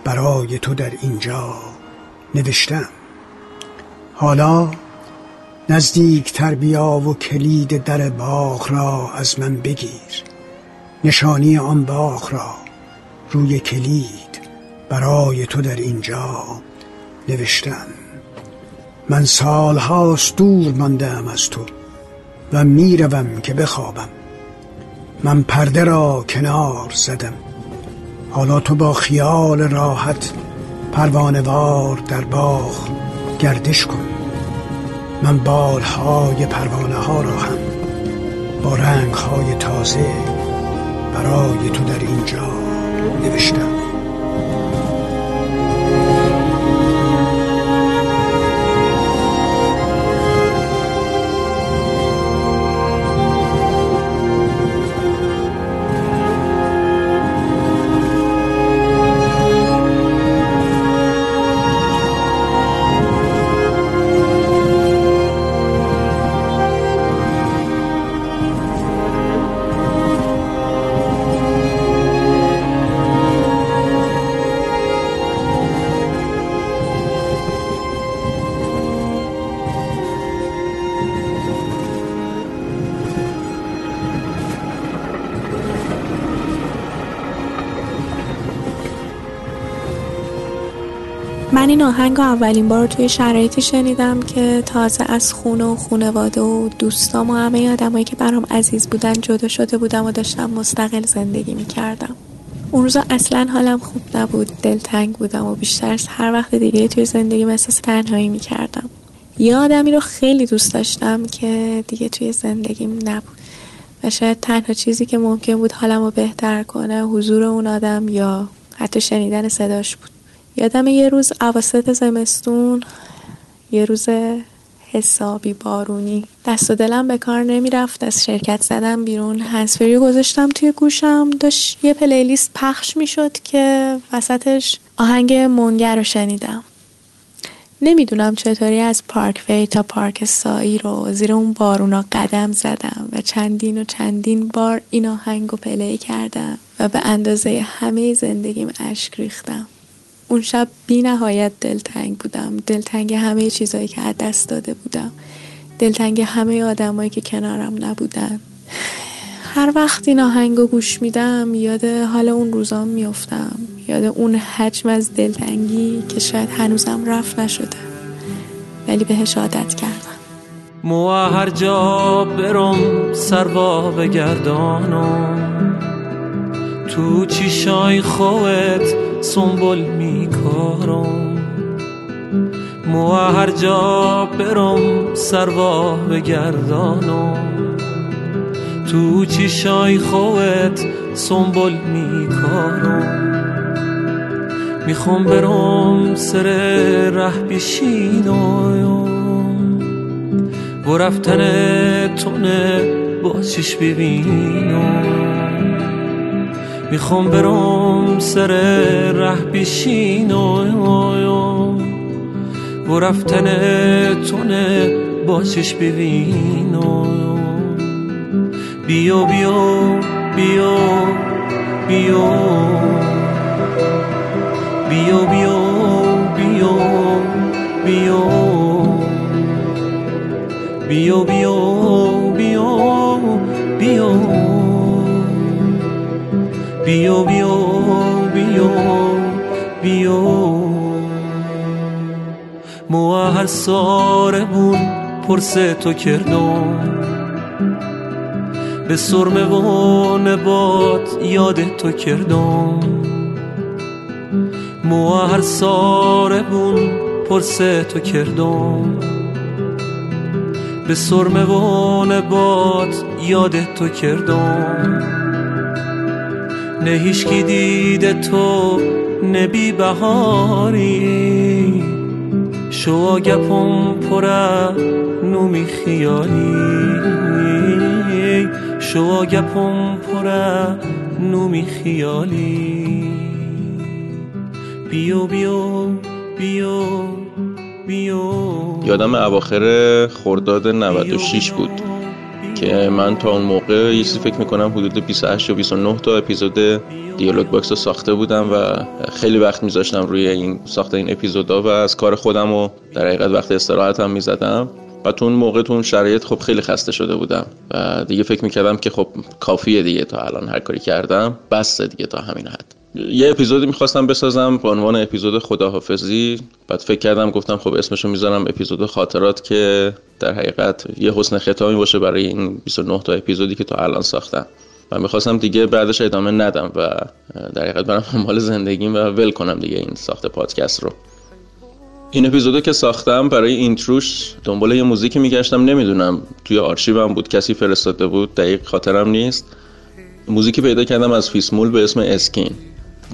برای 0.04 0.60
تو 0.60 0.74
در 0.74 0.92
اینجا 1.02 1.54
نوشتم. 2.36 2.90
حالا 4.14 4.72
نزدیک 5.70 6.34
تر 6.34 6.56
بیا 6.56 6.86
و 6.86 7.14
کلید 7.14 7.84
در 7.84 8.10
باغ 8.10 8.72
را 8.72 9.12
از 9.16 9.40
من 9.40 9.56
بگیر. 9.56 10.24
نشانی 11.04 11.58
آن 11.58 11.84
باغ 11.84 12.34
را 12.34 12.56
روی 13.32 13.60
کلید 13.60 14.40
برای 14.90 15.46
تو 15.46 15.62
در 15.62 15.76
اینجا 15.76 16.44
نوشتم. 17.30 17.88
من 19.10 19.26
سالهاست 19.26 20.36
دور 20.36 20.74
ماندم 20.74 21.28
از 21.28 21.50
تو 21.50 21.66
و 22.54 22.64
می‌روم 22.64 23.42
که 23.42 23.54
بخوابم. 23.54 24.10
من 25.24 25.44
پرده 25.44 25.84
را 25.84 26.26
کنار 26.30 26.92
زدم. 26.96 27.34
حالا 28.32 28.60
تو 28.60 28.76
با 28.76 28.94
خیال 28.94 29.62
راحت 29.62 30.34
پروانوار 30.92 31.98
در 31.98 32.22
باغ 32.22 32.90
گردش 33.40 33.86
کن. 33.86 34.06
من 35.24 35.38
بالهای 35.38 36.46
پروانه 36.46 36.96
ها 36.96 37.22
را 37.22 37.38
هم 37.38 37.58
با 38.64 38.76
رنگ 38.76 39.14
های 39.14 39.56
تازه 39.56 40.06
برای 41.14 41.70
تو 41.70 41.84
در 41.84 42.00
اینجا 42.00 42.48
نوشتم. 43.24 43.83
من 91.64 91.70
این 91.70 91.82
آهنگ 91.82 92.20
اولین 92.20 92.68
بار 92.68 92.88
توی 92.88 93.10
شرایطی 93.10 93.62
شنیدم 93.62 94.20
که 94.20 94.64
تازه 94.66 95.04
از 95.08 95.34
خونه 95.34 95.64
و 95.64 95.76
خونواده 95.76 96.42
و 96.42 96.70
دوستام 96.80 97.30
و 97.30 97.34
همه 97.34 97.72
آدمایی 97.74 98.04
که 98.04 98.16
برام 98.16 98.46
عزیز 98.52 98.88
بودن 98.88 99.14
جدا 99.14 99.48
شده 99.48 99.78
بودم 99.78 100.06
و 100.06 100.12
داشتم 100.12 100.50
مستقل 100.50 101.06
زندگی 101.06 101.54
می‌کردم. 101.54 102.16
اون 102.72 102.84
روزا 102.84 103.04
اصلا 103.10 103.48
حالم 103.54 103.80
خوب 103.80 104.02
نبود 104.18 104.52
دلتنگ 104.62 105.16
بودم 105.16 105.46
و 105.46 105.56
بیشتر 105.56 105.92
از 105.92 106.08
هر 106.08 106.34
وقت 106.34 106.56
دیگه 106.56 106.88
توی 106.88 107.06
زندگی 107.06 107.46
احساس 107.46 107.80
تنهایی 107.80 108.30
می‌کردم. 108.30 108.90
یه 109.38 109.58
آدمی 109.58 109.92
رو 109.92 110.00
خیلی 110.00 110.46
دوست 110.46 110.74
داشتم 110.74 111.26
که 111.26 111.84
دیگه 111.88 112.10
توی 112.10 112.32
زندگیم 112.32 113.00
نبود. 113.06 113.38
و 114.04 114.10
شاید 114.10 114.40
تنها 114.40 114.74
چیزی 114.74 115.06
که 115.06 115.18
ممکن 115.18 115.56
بود 115.56 115.72
حالم 115.72 116.04
رو 116.04 116.12
بهتر 116.12 116.64
کنه 116.64 117.04
حضور 117.04 117.44
اون 117.44 117.68
آدم 117.68 118.08
یا 118.08 118.50
حتی 118.76 119.02
شنیدن 119.02 119.50
صداش 119.50 119.96
بود. 119.96 120.13
یادم 120.56 120.88
یه 120.88 121.10
روز 121.10 121.32
عواسط 121.42 121.92
زمستون 121.94 122.84
یه 123.72 123.86
روز 123.86 124.10
حسابی 124.92 125.54
بارونی. 125.54 126.26
دست 126.46 126.72
و 126.72 126.76
دلم 126.76 127.08
به 127.08 127.18
کار 127.18 127.44
نمی‌رفت 127.44 128.04
از 128.04 128.24
شرکت 128.24 128.64
زدم 128.64 129.06
بیرون. 129.06 129.40
هنسفری 129.40 129.98
گذاشتم 129.98 130.50
توی 130.50 130.72
گوشم 130.72 131.30
داشت 131.40 131.80
یه 131.84 131.94
پلیلیست 131.94 132.52
پخش 132.56 132.98
می‌شد 132.98 133.32
که 133.32 133.98
وسطش 134.14 134.80
آهنگ 134.98 135.34
منگر 135.34 135.96
رو 135.96 136.04
شنیدم. 136.04 136.64
نمی‌دونم 137.82 138.36
چطوری 138.36 138.80
از 138.80 139.04
پارک 139.08 139.44
وی 139.50 139.68
تا 139.68 139.84
پارک 139.84 140.26
سایی 140.26 140.78
رو 140.78 141.08
زیر 141.12 141.34
اون 141.34 141.54
بارونا 141.54 142.06
قدم 142.12 142.52
زدم 142.52 143.10
و 143.12 143.22
چندین 143.22 143.78
و 143.78 143.84
چندین 143.84 144.48
بار 144.48 144.82
این 144.90 145.08
آهنگ 145.08 145.50
رو 145.52 145.58
پلی 145.58 145.98
کردم 145.98 146.58
و 146.80 146.88
به 146.88 147.00
اندازه 147.04 147.66
همه 147.80 148.14
زندگیم 148.14 148.70
اشک 148.80 149.20
ریختم. 149.20 149.68
اون 150.34 150.42
شب 150.42 150.68
بی 150.88 151.02
نهایت 151.02 151.52
دلتنگ 151.62 152.18
بودم. 152.18 152.58
دلتنگ 152.68 153.14
همه 153.14 153.50
چیزهایی 153.50 153.88
که 153.88 154.02
از 154.02 154.16
دست 154.20 154.50
داده 154.50 154.74
بودم. 154.74 155.12
دلتنگ 155.80 156.22
همه 156.22 156.64
آدمایی 156.64 157.10
که 157.10 157.22
کنارم 157.22 157.74
نبودن. 157.80 158.40
هر 159.56 159.72
وقت 159.76 160.08
این 160.08 160.20
آهنگ 160.20 160.60
گوش 160.60 161.02
میدم 161.02 161.54
یاد 161.54 161.86
حال 161.86 162.30
اون 162.30 162.54
روزام 162.54 162.88
میفتم 162.88 163.56
یاد 163.88 164.04
اون 164.04 164.36
حجم 164.36 164.90
از 164.90 165.14
دلتنگی 165.14 166.04
که 166.10 166.20
شاید 166.20 166.50
هنوزم 166.50 167.06
رفت 167.06 167.40
نشده. 167.40 167.78
ولی 168.88 169.04
بهش 169.04 169.38
عادت 169.38 169.76
کردم. 169.76 170.18
مو 170.84 171.10
هر 171.10 171.50
جا 171.50 172.26
برم 172.26 173.14
سروا 173.14 173.92
بگردانم. 173.92 175.40
تو 176.88 177.26
چیشای 177.26 178.02
خوت 178.02 179.13
سنبول 179.24 179.78
میکارم. 179.78 181.38
مو 182.88 183.12
هر 183.12 183.52
جا 183.52 184.30
برم 184.40 185.14
سروا 185.14 185.96
بگردانم. 185.96 187.38
تو 188.92 189.26
چیشای 189.26 190.00
خوت 190.00 190.86
سنبول 191.14 191.74
میکارم. 191.94 193.20
می‌خوام 194.88 195.24
برم 195.24 196.16
سر 196.16 196.44
ره 197.10 197.38
بیشینایم 197.50 198.94
و 200.88 200.98
رفتن 200.98 202.16
تونه 202.16 202.82
با 203.24 203.42
چیش 203.42 203.76
ببینم. 203.76 205.43
می‌خوام 206.94 207.30
برم 207.30 208.20
سر 208.20 208.48
ره 209.12 209.36
بیشینایم 209.36 210.82
و 212.90 213.00
رفتن 213.00 213.46
تونه 214.24 214.92
با 215.28 215.44
چیش 215.44 215.74
ببینم 215.74 217.08
بیا 218.88 219.24
بیا 219.24 220.00
بیا 220.36 220.76
بیا 221.88 222.30
بیا. 224.90 225.20
بیا 225.26 225.26
بیا 225.26 225.60
بیا 226.38 226.74
بیا. 227.86 228.24
بیا 230.90 231.24
بیا 231.24 232.13
بیا 236.94 237.24
بیا 237.24 237.56
بیا 238.34 238.72
بیا 239.82 240.20
مو 242.90 243.14
هر 243.16 243.46
ساره 243.46 244.46
بون 244.46 244.78
پرسه 245.28 245.74
تو 245.74 245.94
کردم. 245.94 246.80
به 248.88 248.96
سرمه 248.96 249.44
و 249.44 250.18
نبات 250.18 251.18
یاد 251.24 251.78
تو 251.78 251.92
کردم. 251.92 252.80
مو 254.84 255.14
هر 255.14 255.42
ساره 255.42 256.42
بون 256.42 256.90
پرسه 257.30 257.84
تو 257.84 258.00
کردم. 258.00 259.00
به 260.88 260.96
سرمه 260.96 261.44
و 261.44 262.06
نبات 262.06 263.04
یاد 263.22 263.74
تو 263.76 263.88
کردم. 263.88 265.23
نه 266.84 266.92
هیشکی 266.92 267.44
دیده 267.44 268.14
تو 268.14 268.80
نبی 269.34 269.72
بهاری 269.72 271.04
شو 272.70 273.20
گپم 273.20 273.94
پره 273.94 274.76
نومی 275.24 275.66
خیالی. 275.66 277.00
شو 278.80 279.26
گپم 279.26 279.98
پره 279.98 280.78
نومی 281.32 281.66
خیالی. 281.66 283.04
بیو 284.92 285.28
بیو 285.28 285.88
بیو 286.38 286.84
بیو. 287.88 288.34
یادم 288.86 289.16
اواخر 289.16 290.08
خرداد 290.08 290.68
96 290.68 291.52
بود. 291.52 291.93
که 292.66 292.90
من 292.90 293.18
تا 293.18 293.32
اون 293.32 293.42
موقع 293.42 293.96
یه 293.96 294.04
چیزی 294.04 294.20
فکر 294.20 294.36
می‌کنم 294.36 294.72
حدود 294.76 295.06
28 295.06 295.50
یا 295.50 295.56
29 295.56 295.98
تا 295.98 296.18
اپیزود 296.18 296.54
دیالوگ 297.18 297.50
باکس 297.50 297.70
رو 297.70 297.76
ساخته 297.76 298.14
بودم 298.14 298.54
و 298.54 298.74
خیلی 299.12 299.38
وقت 299.38 299.64
میذاشتم 299.64 300.02
روی 300.02 300.28
این 300.28 300.60
ساخت 300.66 300.98
این 300.98 301.12
اپیزودا 301.12 301.62
و 301.62 301.68
از 301.68 301.98
کار 301.98 302.16
خودم 302.16 302.52
رو 302.52 302.72
در 302.94 303.08
حقیقت 303.08 303.30
وقت 303.30 303.52
استراحتم 303.52 304.10
می‌زدم. 304.10 304.70
و 305.06 305.12
تو 305.12 305.26
اون 305.26 305.34
موقع 305.34 305.62
تو 305.62 305.74
اون 305.74 305.82
شرایط 305.82 306.24
خب 306.24 306.40
خیلی 306.40 306.62
خسته 306.62 306.92
شده 306.92 307.16
بودم 307.16 307.46
و 307.72 308.06
دیگه 308.08 308.24
فکر 308.24 308.44
می‌کردم 308.44 308.78
که 308.78 308.90
خب 308.90 309.08
کافیه 309.40 309.84
دیگه 309.84 310.06
تا 310.06 310.18
الان 310.18 310.50
هر 310.50 310.60
کاری 310.60 310.80
کردم. 310.80 311.40
بسه 311.52 311.88
دیگه 311.88 312.06
تا 312.06 312.18
همین 312.18 312.48
حد. 312.48 312.83
یه 312.96 313.30
اپیزودی 313.30 313.66
می‌خواستم 313.66 314.08
بسازم 314.08 314.58
به 314.58 314.70
عنوان 314.70 314.96
اپیزود 314.96 315.40
خداحافظی. 315.44 316.40
بعد 316.68 316.80
فکر 316.80 317.00
کردم 317.00 317.32
گفتم 317.32 317.58
خب 317.58 317.74
اسمشو 317.74 318.08
می‌ذارم 318.08 318.42
اپیزود 318.42 318.86
خاطرات 318.86 319.44
که 319.44 319.94
در 320.20 320.34
حقیقت 320.34 320.86
یه 320.98 321.14
حسن 321.16 321.38
ختامی 321.38 321.76
باشه 321.76 322.00
برای 322.00 322.28
این 322.28 322.58
29 322.58 323.00
تا 323.00 323.14
اپیزودی 323.14 323.56
که 323.56 323.64
تا 323.64 323.76
الان 323.76 324.02
ساختم. 324.02 324.46
و 324.92 325.00
می‌خواستم 325.00 325.38
دیگه 325.38 325.66
بعدش 325.66 326.02
ادامه 326.02 326.32
ندم 326.32 326.72
و 326.76 326.90
در 327.56 327.62
حقیقت 327.62 327.86
برم 327.86 328.04
مال 328.14 328.40
زندگیم 328.40 328.96
و 328.96 328.98
ول 328.98 329.32
کنم 329.32 329.60
دیگه 329.60 329.78
این 329.78 329.96
ساخت 329.96 330.26
پادکست 330.26 330.84
رو. 330.84 330.90
این 332.12 332.26
اپیزودو 332.26 332.62
که 332.62 332.74
ساختم 332.74 333.30
برای 333.30 333.54
اینتروش 333.54 334.34
دنبال 334.44 334.72
یه 334.72 334.84
موزیکی 334.84 335.20
میگشتم 335.20 335.66
نمی‌دونم 335.66 336.22
توی 336.46 336.60
آرشیوم 336.60 337.14
بود 337.14 337.28
کسی 337.28 337.54
فرستاده 337.54 338.08
بود 338.08 338.36
دقیق 338.36 338.66
خاطرم 338.66 339.10
نیست. 339.10 339.46
موزیکی 340.28 340.62
پیدا 340.62 340.84
کردم 340.84 341.12
از 341.12 341.30
فیسمول 341.30 341.70
به 341.72 341.84
اسم 341.84 342.00
اسکین. 342.00 342.52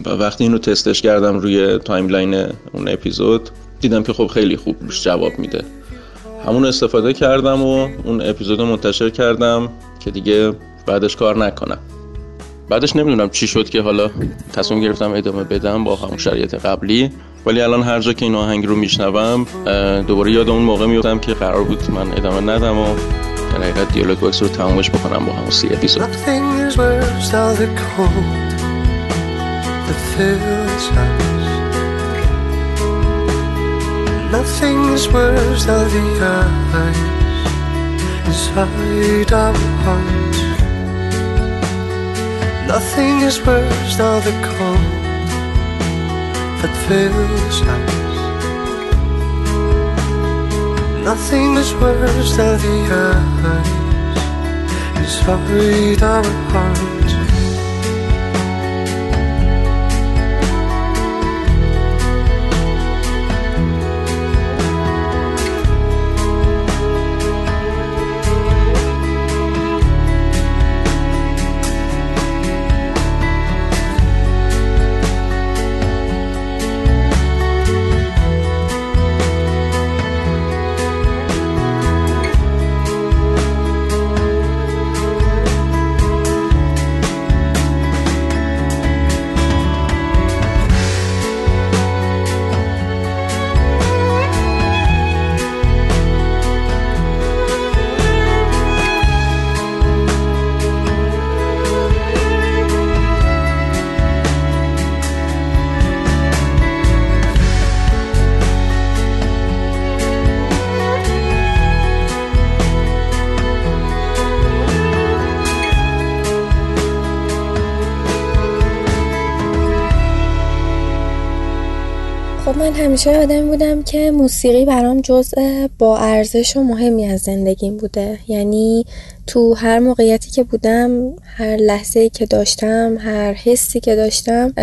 و 0.06 0.10
وقتی 0.10 0.44
اینو 0.44 0.58
تستش 0.58 1.02
کردم 1.02 1.40
روی 1.40 1.78
timeline 1.78 2.34
اون 2.74 2.88
اپیزود 2.88 3.50
دیدم 3.82 4.04
که 4.04 4.14
خب 4.14 4.28
خیلی 4.28 4.58
خوب 4.58 4.76
جواب 5.04 5.40
میده. 5.40 5.64
همون 6.46 6.66
استفاده 6.66 7.14
کردم 7.14 7.62
و 7.62 7.90
اون 8.04 8.22
اپیزود 8.22 8.62
منتشر 8.62 9.10
کردم 9.10 9.70
که 10.00 10.12
دیگه 10.12 10.54
بعدش 10.86 11.16
کار 11.16 11.38
نکنم. 11.46 11.78
بعدش 12.70 12.96
نمی‌دونم 12.96 13.30
چی 13.30 13.48
شد 13.48 13.70
که 13.70 13.82
حالا 13.82 14.10
تصمیم 14.54 14.82
گرفتم 14.82 15.12
ادامه 15.12 15.44
بدم 15.44 15.84
با 15.84 15.96
همون 15.96 16.18
شرایط 16.18 16.56
قبلی. 16.56 17.12
ولی 17.46 17.62
الان 17.62 17.84
هر 17.84 18.00
جا 18.00 18.14
که 18.14 18.26
این 18.26 18.36
آهنگ 18.36 18.66
رو 18.66 18.76
میشنوم 18.76 19.48
دوباره 20.08 20.32
یاد 20.32 20.50
اون 20.50 20.62
موقع 20.62 20.86
میفتم 20.86 21.20
که 21.20 21.34
قرار 21.34 21.64
بود 21.64 21.92
من 21.92 22.12
ادامه 22.12 22.54
ندم 22.54 22.78
و 22.78 22.86
در 23.54 23.64
حقیقت 23.64 23.94
دیالوگ 23.94 24.20
باکس 24.20 24.42
رو 24.42 24.48
تمامش 24.48 24.90
بکنم 24.90 25.26
با 25.26 25.34
همون 25.34 25.50
سی 25.50 25.68
اپیزود. 25.68 26.04
Nothing 34.32 34.80
is 34.92 35.08
worse 35.14 35.64
than 35.64 35.88
the 35.90 36.04
eyes 36.74 36.98
inside 38.28 39.32
our 39.32 39.54
hearts. 39.86 40.40
Nothing 42.68 43.22
is 43.22 43.40
worse 43.46 43.96
than 43.96 44.22
the 44.26 44.34
cold 44.44 44.92
that 46.62 46.74
fills 46.86 47.62
us. 47.78 48.18
Nothing 51.06 51.56
is 51.56 51.74
worse 51.76 52.36
than 52.36 52.60
the 52.60 52.78
eyes 52.92 53.70
Inside 54.98 56.04
our 56.04 56.26
hearts 56.52 56.99
من 122.70 122.76
همیشه 122.76 123.18
آدمی 123.18 123.50
بودم 123.50 123.84
که 123.84 124.12
موسیقی 124.12 124.66
برام 124.66 125.02
جزء 125.02 125.68
با 125.80 125.98
ارزش 125.98 126.58
و 126.58 126.64
مهمی 126.64 127.06
از 127.06 127.20
زندگیم 127.20 127.78
بوده. 127.78 128.20
یعنی 128.28 128.86
تو 129.28 129.54
هر 129.54 129.80
موقعیتی 129.80 130.32
که 130.32 130.44
بودم 130.44 131.14
هر 131.24 131.56
لحظه 131.56 132.10
که 132.10 132.26
داشتم 132.26 132.98
هر 133.00 133.34
حسی 133.34 133.80
که 133.80 133.96
داشتم 133.96 134.54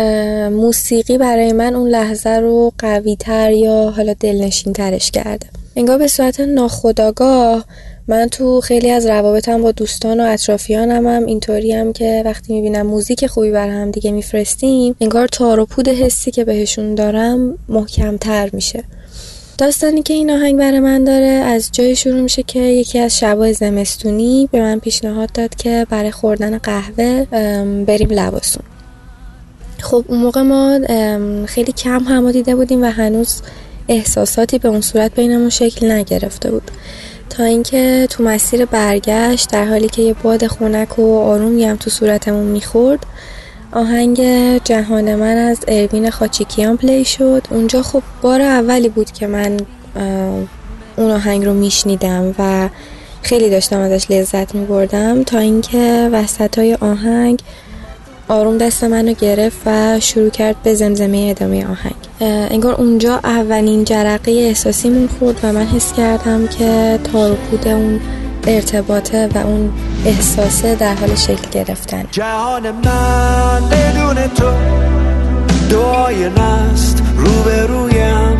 موسیقی 0.49 1.17
برای 1.17 1.51
من 1.51 1.75
اون 1.75 1.89
لحظه 1.89 2.29
رو 2.29 2.71
قوی 2.77 3.15
تر 3.15 3.51
یا 3.51 3.93
حالا 3.95 4.13
دلنشین 4.13 4.73
ترش 4.73 5.11
کرده. 5.11 5.47
انگار 5.75 5.97
به 5.97 6.07
صورت 6.07 6.39
ناخداگاه 6.39 7.65
من 8.09 8.27
تو 8.27 8.61
خیلی 8.61 8.91
از 8.91 9.05
روابطم 9.05 9.61
با 9.61 9.71
دوستان 9.71 10.19
و 10.19 10.23
اطرافیانم 10.23 11.07
هم 11.07 11.25
اینطوری 11.25 11.73
هم 11.73 11.93
که 11.93 12.21
وقتی 12.25 12.53
می‌بینم 12.53 12.87
موزیک 12.87 13.27
خوبی 13.27 13.51
بر 13.51 13.69
هم 13.69 13.91
دیگه 13.91 14.11
میفرستیم 14.11 14.95
انگار 15.01 15.27
تار 15.27 15.59
و 15.59 15.65
پود 15.65 15.87
حسی 15.89 16.31
که 16.31 16.43
بهشون 16.43 16.95
دارم 16.95 17.57
محکمتر 17.69 18.49
میشه. 18.53 18.83
داستانی 19.57 20.03
که 20.03 20.13
این 20.13 20.31
آهنگ 20.31 20.57
برای 20.57 20.79
من 20.79 21.03
داره 21.03 21.25
از 21.25 21.69
جای 21.71 21.95
شروع 21.95 22.21
میشه 22.21 22.43
که 22.43 22.59
یکی 22.59 22.99
از 22.99 23.17
شبای 23.17 23.53
زمستونی 23.53 24.49
به 24.51 24.61
من 24.61 24.79
پیشنهاد 24.79 25.31
داد 25.31 25.55
که 25.55 25.87
برای 25.89 26.11
خوردن 26.11 26.57
قهوه 26.57 27.25
بریم 27.85 28.09
لباسون. 28.11 28.63
خب 29.79 30.05
اون 30.07 30.19
موقع 30.19 30.41
ما 30.41 30.79
خیلی 31.45 31.71
کم 31.71 32.03
هم 32.03 32.31
دیده 32.31 32.55
بودیم 32.55 32.83
و 32.83 32.85
هنوز 32.85 33.41
احساساتی 33.89 34.59
به 34.59 34.69
اون 34.69 34.81
صورت 34.81 35.15
بینمون 35.15 35.49
شکل 35.49 35.91
نگرفته 35.91 36.51
بود. 36.51 36.71
تا 37.29 37.43
اینکه 37.43 38.07
تو 38.09 38.23
مسیر 38.23 38.65
برگشت 38.65 39.51
در 39.51 39.65
حالی 39.65 39.87
که 39.87 40.01
یه 40.01 40.13
باد 40.13 40.47
خونک 40.47 40.99
و 40.99 41.19
آرومی 41.19 41.65
هم 41.65 41.75
تو 41.75 41.89
صورتمون 41.89 42.45
می‌خورد 42.45 43.05
آهنگ 43.71 44.21
جهان 44.63 45.15
من 45.15 45.37
از 45.37 45.59
اروین 45.67 46.09
خاچیکیان 46.09 46.77
پلی 46.77 47.05
شد. 47.05 47.47
اونجا 47.49 47.81
خب 47.81 48.03
بار 48.21 48.41
اولی 48.41 48.89
بود 48.89 49.11
که 49.11 49.27
من 49.27 49.57
اون 50.95 51.11
آهنگ 51.11 51.45
رو 51.45 51.53
میشنیدم 51.53 52.35
و 52.39 52.69
خیلی 53.21 53.49
داشتم 53.49 53.79
ازش 53.79 54.11
لذت 54.11 54.55
میبردم 54.55 55.23
تا 55.23 55.39
اینکه 55.39 56.09
وسط 56.11 56.57
های 56.57 56.73
آهنگ 56.73 57.39
آروم 58.29 58.57
دست 58.57 58.83
منو 58.83 59.13
گرفت 59.13 59.57
و 59.65 59.99
شروع 59.99 60.29
کرد 60.29 60.55
به 60.63 60.73
زمزمه 60.73 61.27
ادامه 61.29 61.65
آهنگ. 61.65 61.95
انگار 62.51 62.75
اونجا 62.75 63.19
اولین 63.23 63.83
جرقه 63.83 64.31
احساسیمون 64.31 65.09
خورد 65.19 65.39
و 65.43 65.53
من 65.53 65.65
حس 65.67 65.93
کردم 65.93 66.47
که 66.47 66.99
تارو 67.13 67.37
اون 67.65 67.99
ارتباطه 68.47 69.29
و 69.35 69.37
اون 69.37 69.73
احساسه 70.05 70.75
در 70.75 70.93
حال 70.95 71.15
شکل 71.15 71.49
گرفتن. 71.51 72.03
جهان 72.11 72.71
من 72.71 73.61
بدون 73.71 74.27
تو 74.27 74.51
دعای 75.69 76.29
نست 76.29 77.03
روبرویم 77.17 78.37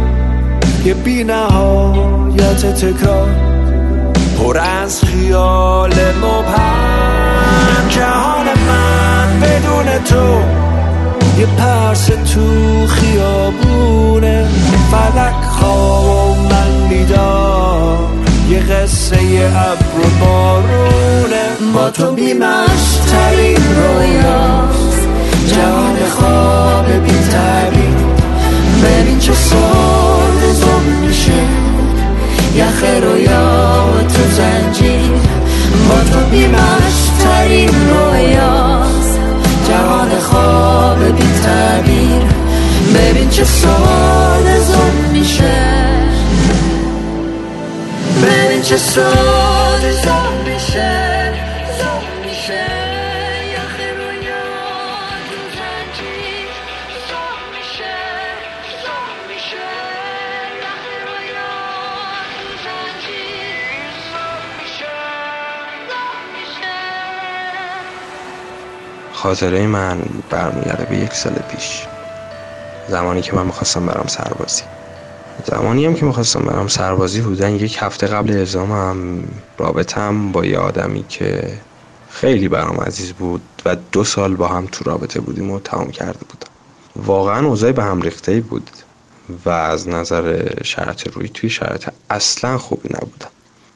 یه 0.85 0.93
بی 0.93 1.23
نهایت 1.23 2.75
تکرار 2.75 3.29
پر 4.39 4.57
از 4.57 5.03
خیال 5.03 5.93
مبهم. 6.21 7.87
جهان 7.89 8.36
بدون 9.77 10.03
تو 10.03 10.41
یه 11.39 11.45
پرس 11.45 12.05
تو 12.05 12.87
خیابونه. 12.87 14.47
فلک 14.91 15.43
خواب 15.49 16.37
من 16.37 16.89
بیدار 16.89 17.97
یه 18.49 18.59
قصه 18.59 19.17
ابر 19.55 19.99
و 19.99 20.25
بارونه. 20.25 21.73
با 21.73 21.89
تو 21.89 22.11
بیمش 22.11 22.97
ترین 23.11 23.57
رویاست 23.75 25.07
جهان 25.47 25.95
خواب 26.09 26.91
بی 26.91 27.17
ببین 28.83 29.19
چه 29.19 29.33
سال 29.33 30.53
زم 30.53 31.05
میشه 31.07 31.31
یخ 32.55 32.83
رویا 33.03 33.83
تو 34.01 34.23
زنجیر. 34.37 35.11
با 35.89 35.99
تو 36.11 36.19
بیمش 36.31 36.97
ترین 37.23 37.69
رویاست. 37.89 38.86
جهان 39.77 40.19
خواب 40.19 40.99
بی 41.03 42.19
ببین 42.95 43.29
چه 43.29 43.43
سال 43.43 44.59
زم 44.59 45.11
میشه. 45.13 45.77
ببین 48.23 48.61
چه 48.61 48.77
سال 48.77 49.91
زم 50.03 50.26
خاطره 69.17 69.67
من 69.67 70.01
برمیگرده 70.29 70.85
به 70.85 70.97
یک 70.97 71.13
سال 71.13 71.33
پیش. 71.33 71.87
زمانی 72.87 73.21
که 73.21 73.35
من 73.35 73.45
می‌خواستم 73.45 73.85
برام 73.85 74.07
سربازی. 74.07 74.63
زمانی 75.45 75.85
هم 75.85 75.93
که 75.93 76.05
می‌خواستم 76.05 76.39
برام 76.39 76.67
سربازی 76.67 77.21
بودن 77.21 77.55
یک 77.55 77.77
هفته 77.79 78.07
قبل 78.07 78.41
ازامم 78.41 79.23
رابطم 79.57 80.31
با 80.31 80.45
یه 80.45 80.57
آدمی 80.57 81.05
که 81.07 81.57
خیلی 82.09 82.47
برام 82.47 82.77
عزیز 82.77 83.13
بود 83.13 83.41
و 83.65 83.75
دو 83.91 84.03
سال 84.03 84.35
با 84.35 84.47
هم 84.47 84.67
تو 84.71 84.83
رابطه 84.83 85.19
بودیم 85.19 85.51
و 85.51 85.59
تمام 85.59 85.91
کرده 85.91 86.19
بودم. 86.19 86.51
واقعا 86.95 87.47
اوضاع 87.47 87.71
به 87.71 87.83
هم 87.83 88.01
ریخته 88.01 88.41
بود 88.41 88.69
و 89.45 89.49
از 89.49 89.87
نظر 89.87 90.53
شرط 90.63 91.07
روی 91.07 91.29
توی 91.29 91.49
شرط 91.49 91.89
اصلا 92.09 92.57
خوبی 92.57 92.89
نبودم. 92.89 93.29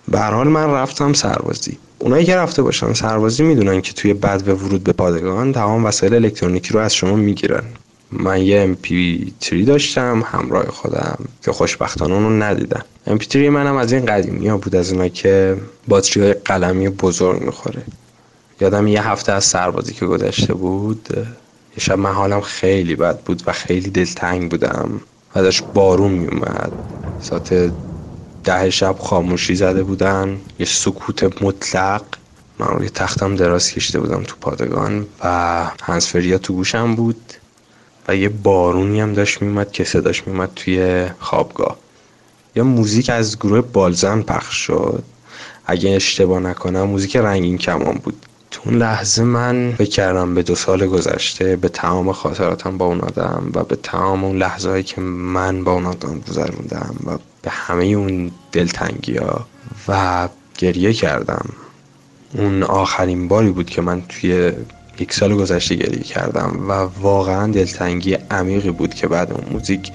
به 0.07 0.19
حال 0.19 0.47
من 0.47 0.71
رفتم 0.71 1.13
سربازی. 1.13 1.77
اونایی 2.01 2.25
که 2.25 2.35
رفته 2.35 2.61
باشن 2.61 2.93
سربازی 2.93 3.43
می‌دونن 3.43 3.81
که 3.81 3.93
توی 3.93 4.13
بد 4.13 4.47
و 4.47 4.51
ورود 4.51 4.83
به 4.83 4.93
پادگان 4.93 5.53
تمام 5.53 5.85
وسایل 5.85 6.13
الکترونیکی 6.13 6.73
رو 6.73 6.79
از 6.79 6.95
شما 6.95 7.15
می‌گیرن. 7.15 7.63
من 8.11 8.41
یه 8.41 8.75
MP3 8.75 9.65
داشتم 9.65 10.23
همراه 10.25 10.65
خودم 10.67 11.17
که 11.43 11.51
خوشبختانه 11.51 12.13
اونو 12.13 12.43
ندیدم. 12.43 12.85
MP3 13.07 13.35
منم 13.35 13.75
از 13.75 13.93
این 13.93 14.05
قدیمی 14.05 14.47
ها 14.47 14.57
بود 14.57 14.75
از 14.75 14.91
اینا 14.91 15.07
که 15.07 15.57
باتری 15.87 16.23
های 16.23 16.33
قلمی 16.33 16.89
بزرگ 16.89 17.41
می‌خوره. 17.41 17.81
یادم 18.61 18.87
یه 18.87 19.07
هفته 19.07 19.31
از 19.31 19.43
سربازی 19.43 19.93
که 19.93 20.05
گذشته 20.05 20.53
بود 20.53 21.07
یه 21.77 21.83
شب 21.83 21.99
من 21.99 22.11
حالم 22.11 22.41
خیلی 22.41 22.95
بد 22.95 23.19
بود 23.19 23.43
و 23.47 23.51
خیلی 23.51 23.89
دلتنگ 23.89 24.51
بودم. 24.51 25.01
و 25.35 25.41
داشت 25.41 25.63
بارون 25.73 26.11
میومد 26.11 26.71
ساعت 27.21 27.71
ده 28.43 28.69
شب 28.69 28.95
خاموشی 28.99 29.55
زده 29.55 29.83
بودن 29.83 30.41
یه 30.59 30.65
سکوت 30.65 31.43
مطلق. 31.43 32.01
من 32.59 32.67
روی 32.67 32.89
تختم 32.89 33.35
دراز 33.35 33.71
کشیده 33.71 33.99
بودم 33.99 34.23
تو 34.23 34.35
پادگان 34.41 35.05
و 35.23 35.71
هنسفریا 35.83 36.37
تو 36.37 36.53
گوشم 36.53 36.95
بود 36.95 37.33
و 38.07 38.15
یه 38.15 38.29
بارونی 38.29 39.01
هم 39.01 39.13
داشت 39.13 39.41
میومد 39.41 39.71
که 39.71 39.83
صداش 39.83 40.27
میومد 40.27 40.49
توی 40.55 41.05
خوابگاه. 41.19 41.77
یا 42.55 42.63
موزیک 42.63 43.09
از 43.09 43.37
گروه 43.37 43.61
بالزن 43.61 44.21
پخش 44.21 44.55
شد. 44.55 45.03
اگه 45.65 45.89
اشتباه 45.89 46.39
نکنم 46.39 46.83
موزیک 46.83 47.15
رنگین 47.15 47.57
کمان 47.57 47.93
بود. 48.03 48.25
تو 48.51 48.61
اون 48.65 48.77
لحظه 48.77 49.23
من 49.23 49.73
فکر 49.77 49.89
کردم 49.89 50.35
به 50.35 50.43
دو 50.43 50.55
سال 50.55 50.87
گذشته 50.87 51.55
به 51.55 51.69
تمام 51.69 52.11
خاطراتم 52.11 52.77
با 52.77 52.85
اون 52.85 53.01
آدم 53.01 53.51
و 53.53 53.63
به 53.63 53.75
تمام 53.75 54.23
اون 54.23 54.37
لحظه 54.37 54.69
هایی 54.69 54.83
که 54.83 55.01
من 55.01 55.63
با 55.63 55.71
اون 55.71 55.85
آدم 55.85 56.19
گذروندم 56.19 56.95
و 57.05 57.17
به 57.41 57.51
همه 57.51 57.83
اون 57.85 58.31
دلتنگی 58.51 59.17
ها 59.17 59.47
و 59.87 60.29
گریه 60.57 60.93
کردم. 60.93 61.45
اون 62.33 62.63
آخرین 62.63 63.27
باری 63.27 63.51
بود 63.51 63.69
که 63.69 63.81
من 63.81 64.01
توی 64.01 64.51
یک 64.99 65.13
سال 65.13 65.35
گذشته 65.35 65.75
گریه 65.75 66.03
کردم 66.03 66.65
و 66.69 66.71
واقعا 67.01 67.47
دلتنگی 67.51 68.13
عمیقی 68.31 68.71
بود 68.71 68.93
که 68.93 69.07
بعد 69.07 69.31
اون 69.31 69.43
موزیک 69.51 69.91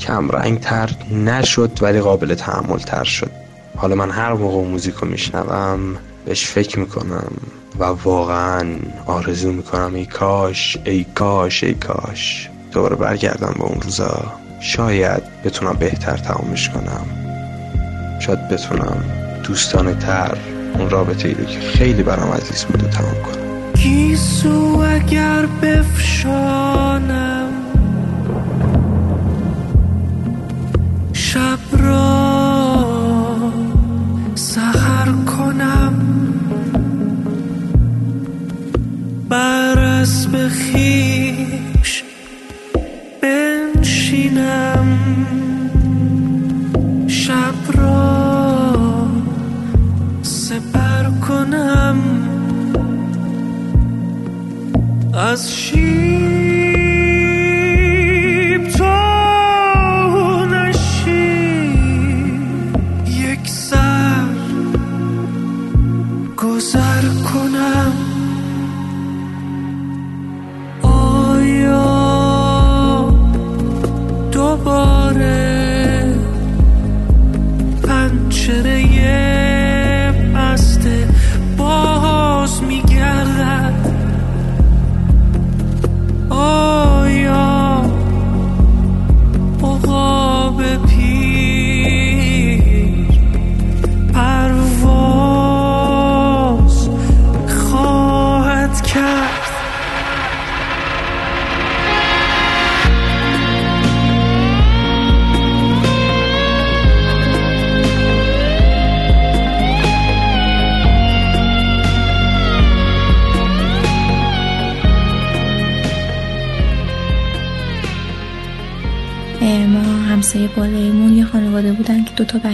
کم 0.00 0.30
رنگ 0.30 0.60
تر 0.60 0.90
نشد 1.10 1.78
ولی 1.80 2.00
قابل 2.00 2.34
تحمل 2.34 2.78
تر 2.78 3.04
شد. 3.04 3.30
حالا 3.76 3.94
من 3.94 4.10
هر 4.10 4.32
موقع 4.32 4.68
موزیک 4.68 4.94
رو 4.94 5.08
میشنوم 5.08 5.96
بهش 6.24 6.46
فکر 6.46 6.78
می‌کنم 6.78 7.32
و 7.78 7.84
واقعا 7.84 8.66
آرزو 9.06 9.52
می‌کنم 9.52 9.94
ای 9.94 10.06
کاش 10.06 10.78
ای 10.84 11.04
کاش 11.14 11.64
ای 11.64 11.74
کاش. 11.74 12.48
دوباره 12.72 12.96
برگردم 12.96 13.54
به 13.58 13.64
اون 13.64 13.80
روزا. 13.80 14.32
شاید 14.60 15.22
بتونم 15.44 15.72
بهتر 15.72 16.16
تمامش 16.16 16.68
کنم. 16.68 17.06
شاید 18.20 18.48
بتونم 18.48 19.04
دوستانه 19.42 19.94
تر 19.94 20.38
اون 20.78 20.90
رابطه 20.90 21.28
ای 21.28 21.34
رو 21.34 21.44
که 21.44 21.60
خیلی 21.60 22.02
برام 22.02 22.32
عزیز 22.32 22.64
بوده 22.64 22.88
تمام 22.88 23.14
کنم. 23.14 23.72
گیسو 23.74 24.84
اگر 24.88 25.46
بفشانم 25.62 27.52
شب 31.12 31.58
را 31.72 32.21
اسب 40.34 40.48
خیش 40.48 42.04
بنشینم. 43.22 44.98
شب 47.06 47.54
را 47.74 49.08
سپر 50.22 51.10
کنم. 51.28 51.96
از 55.14 55.52
شیب 55.56 56.51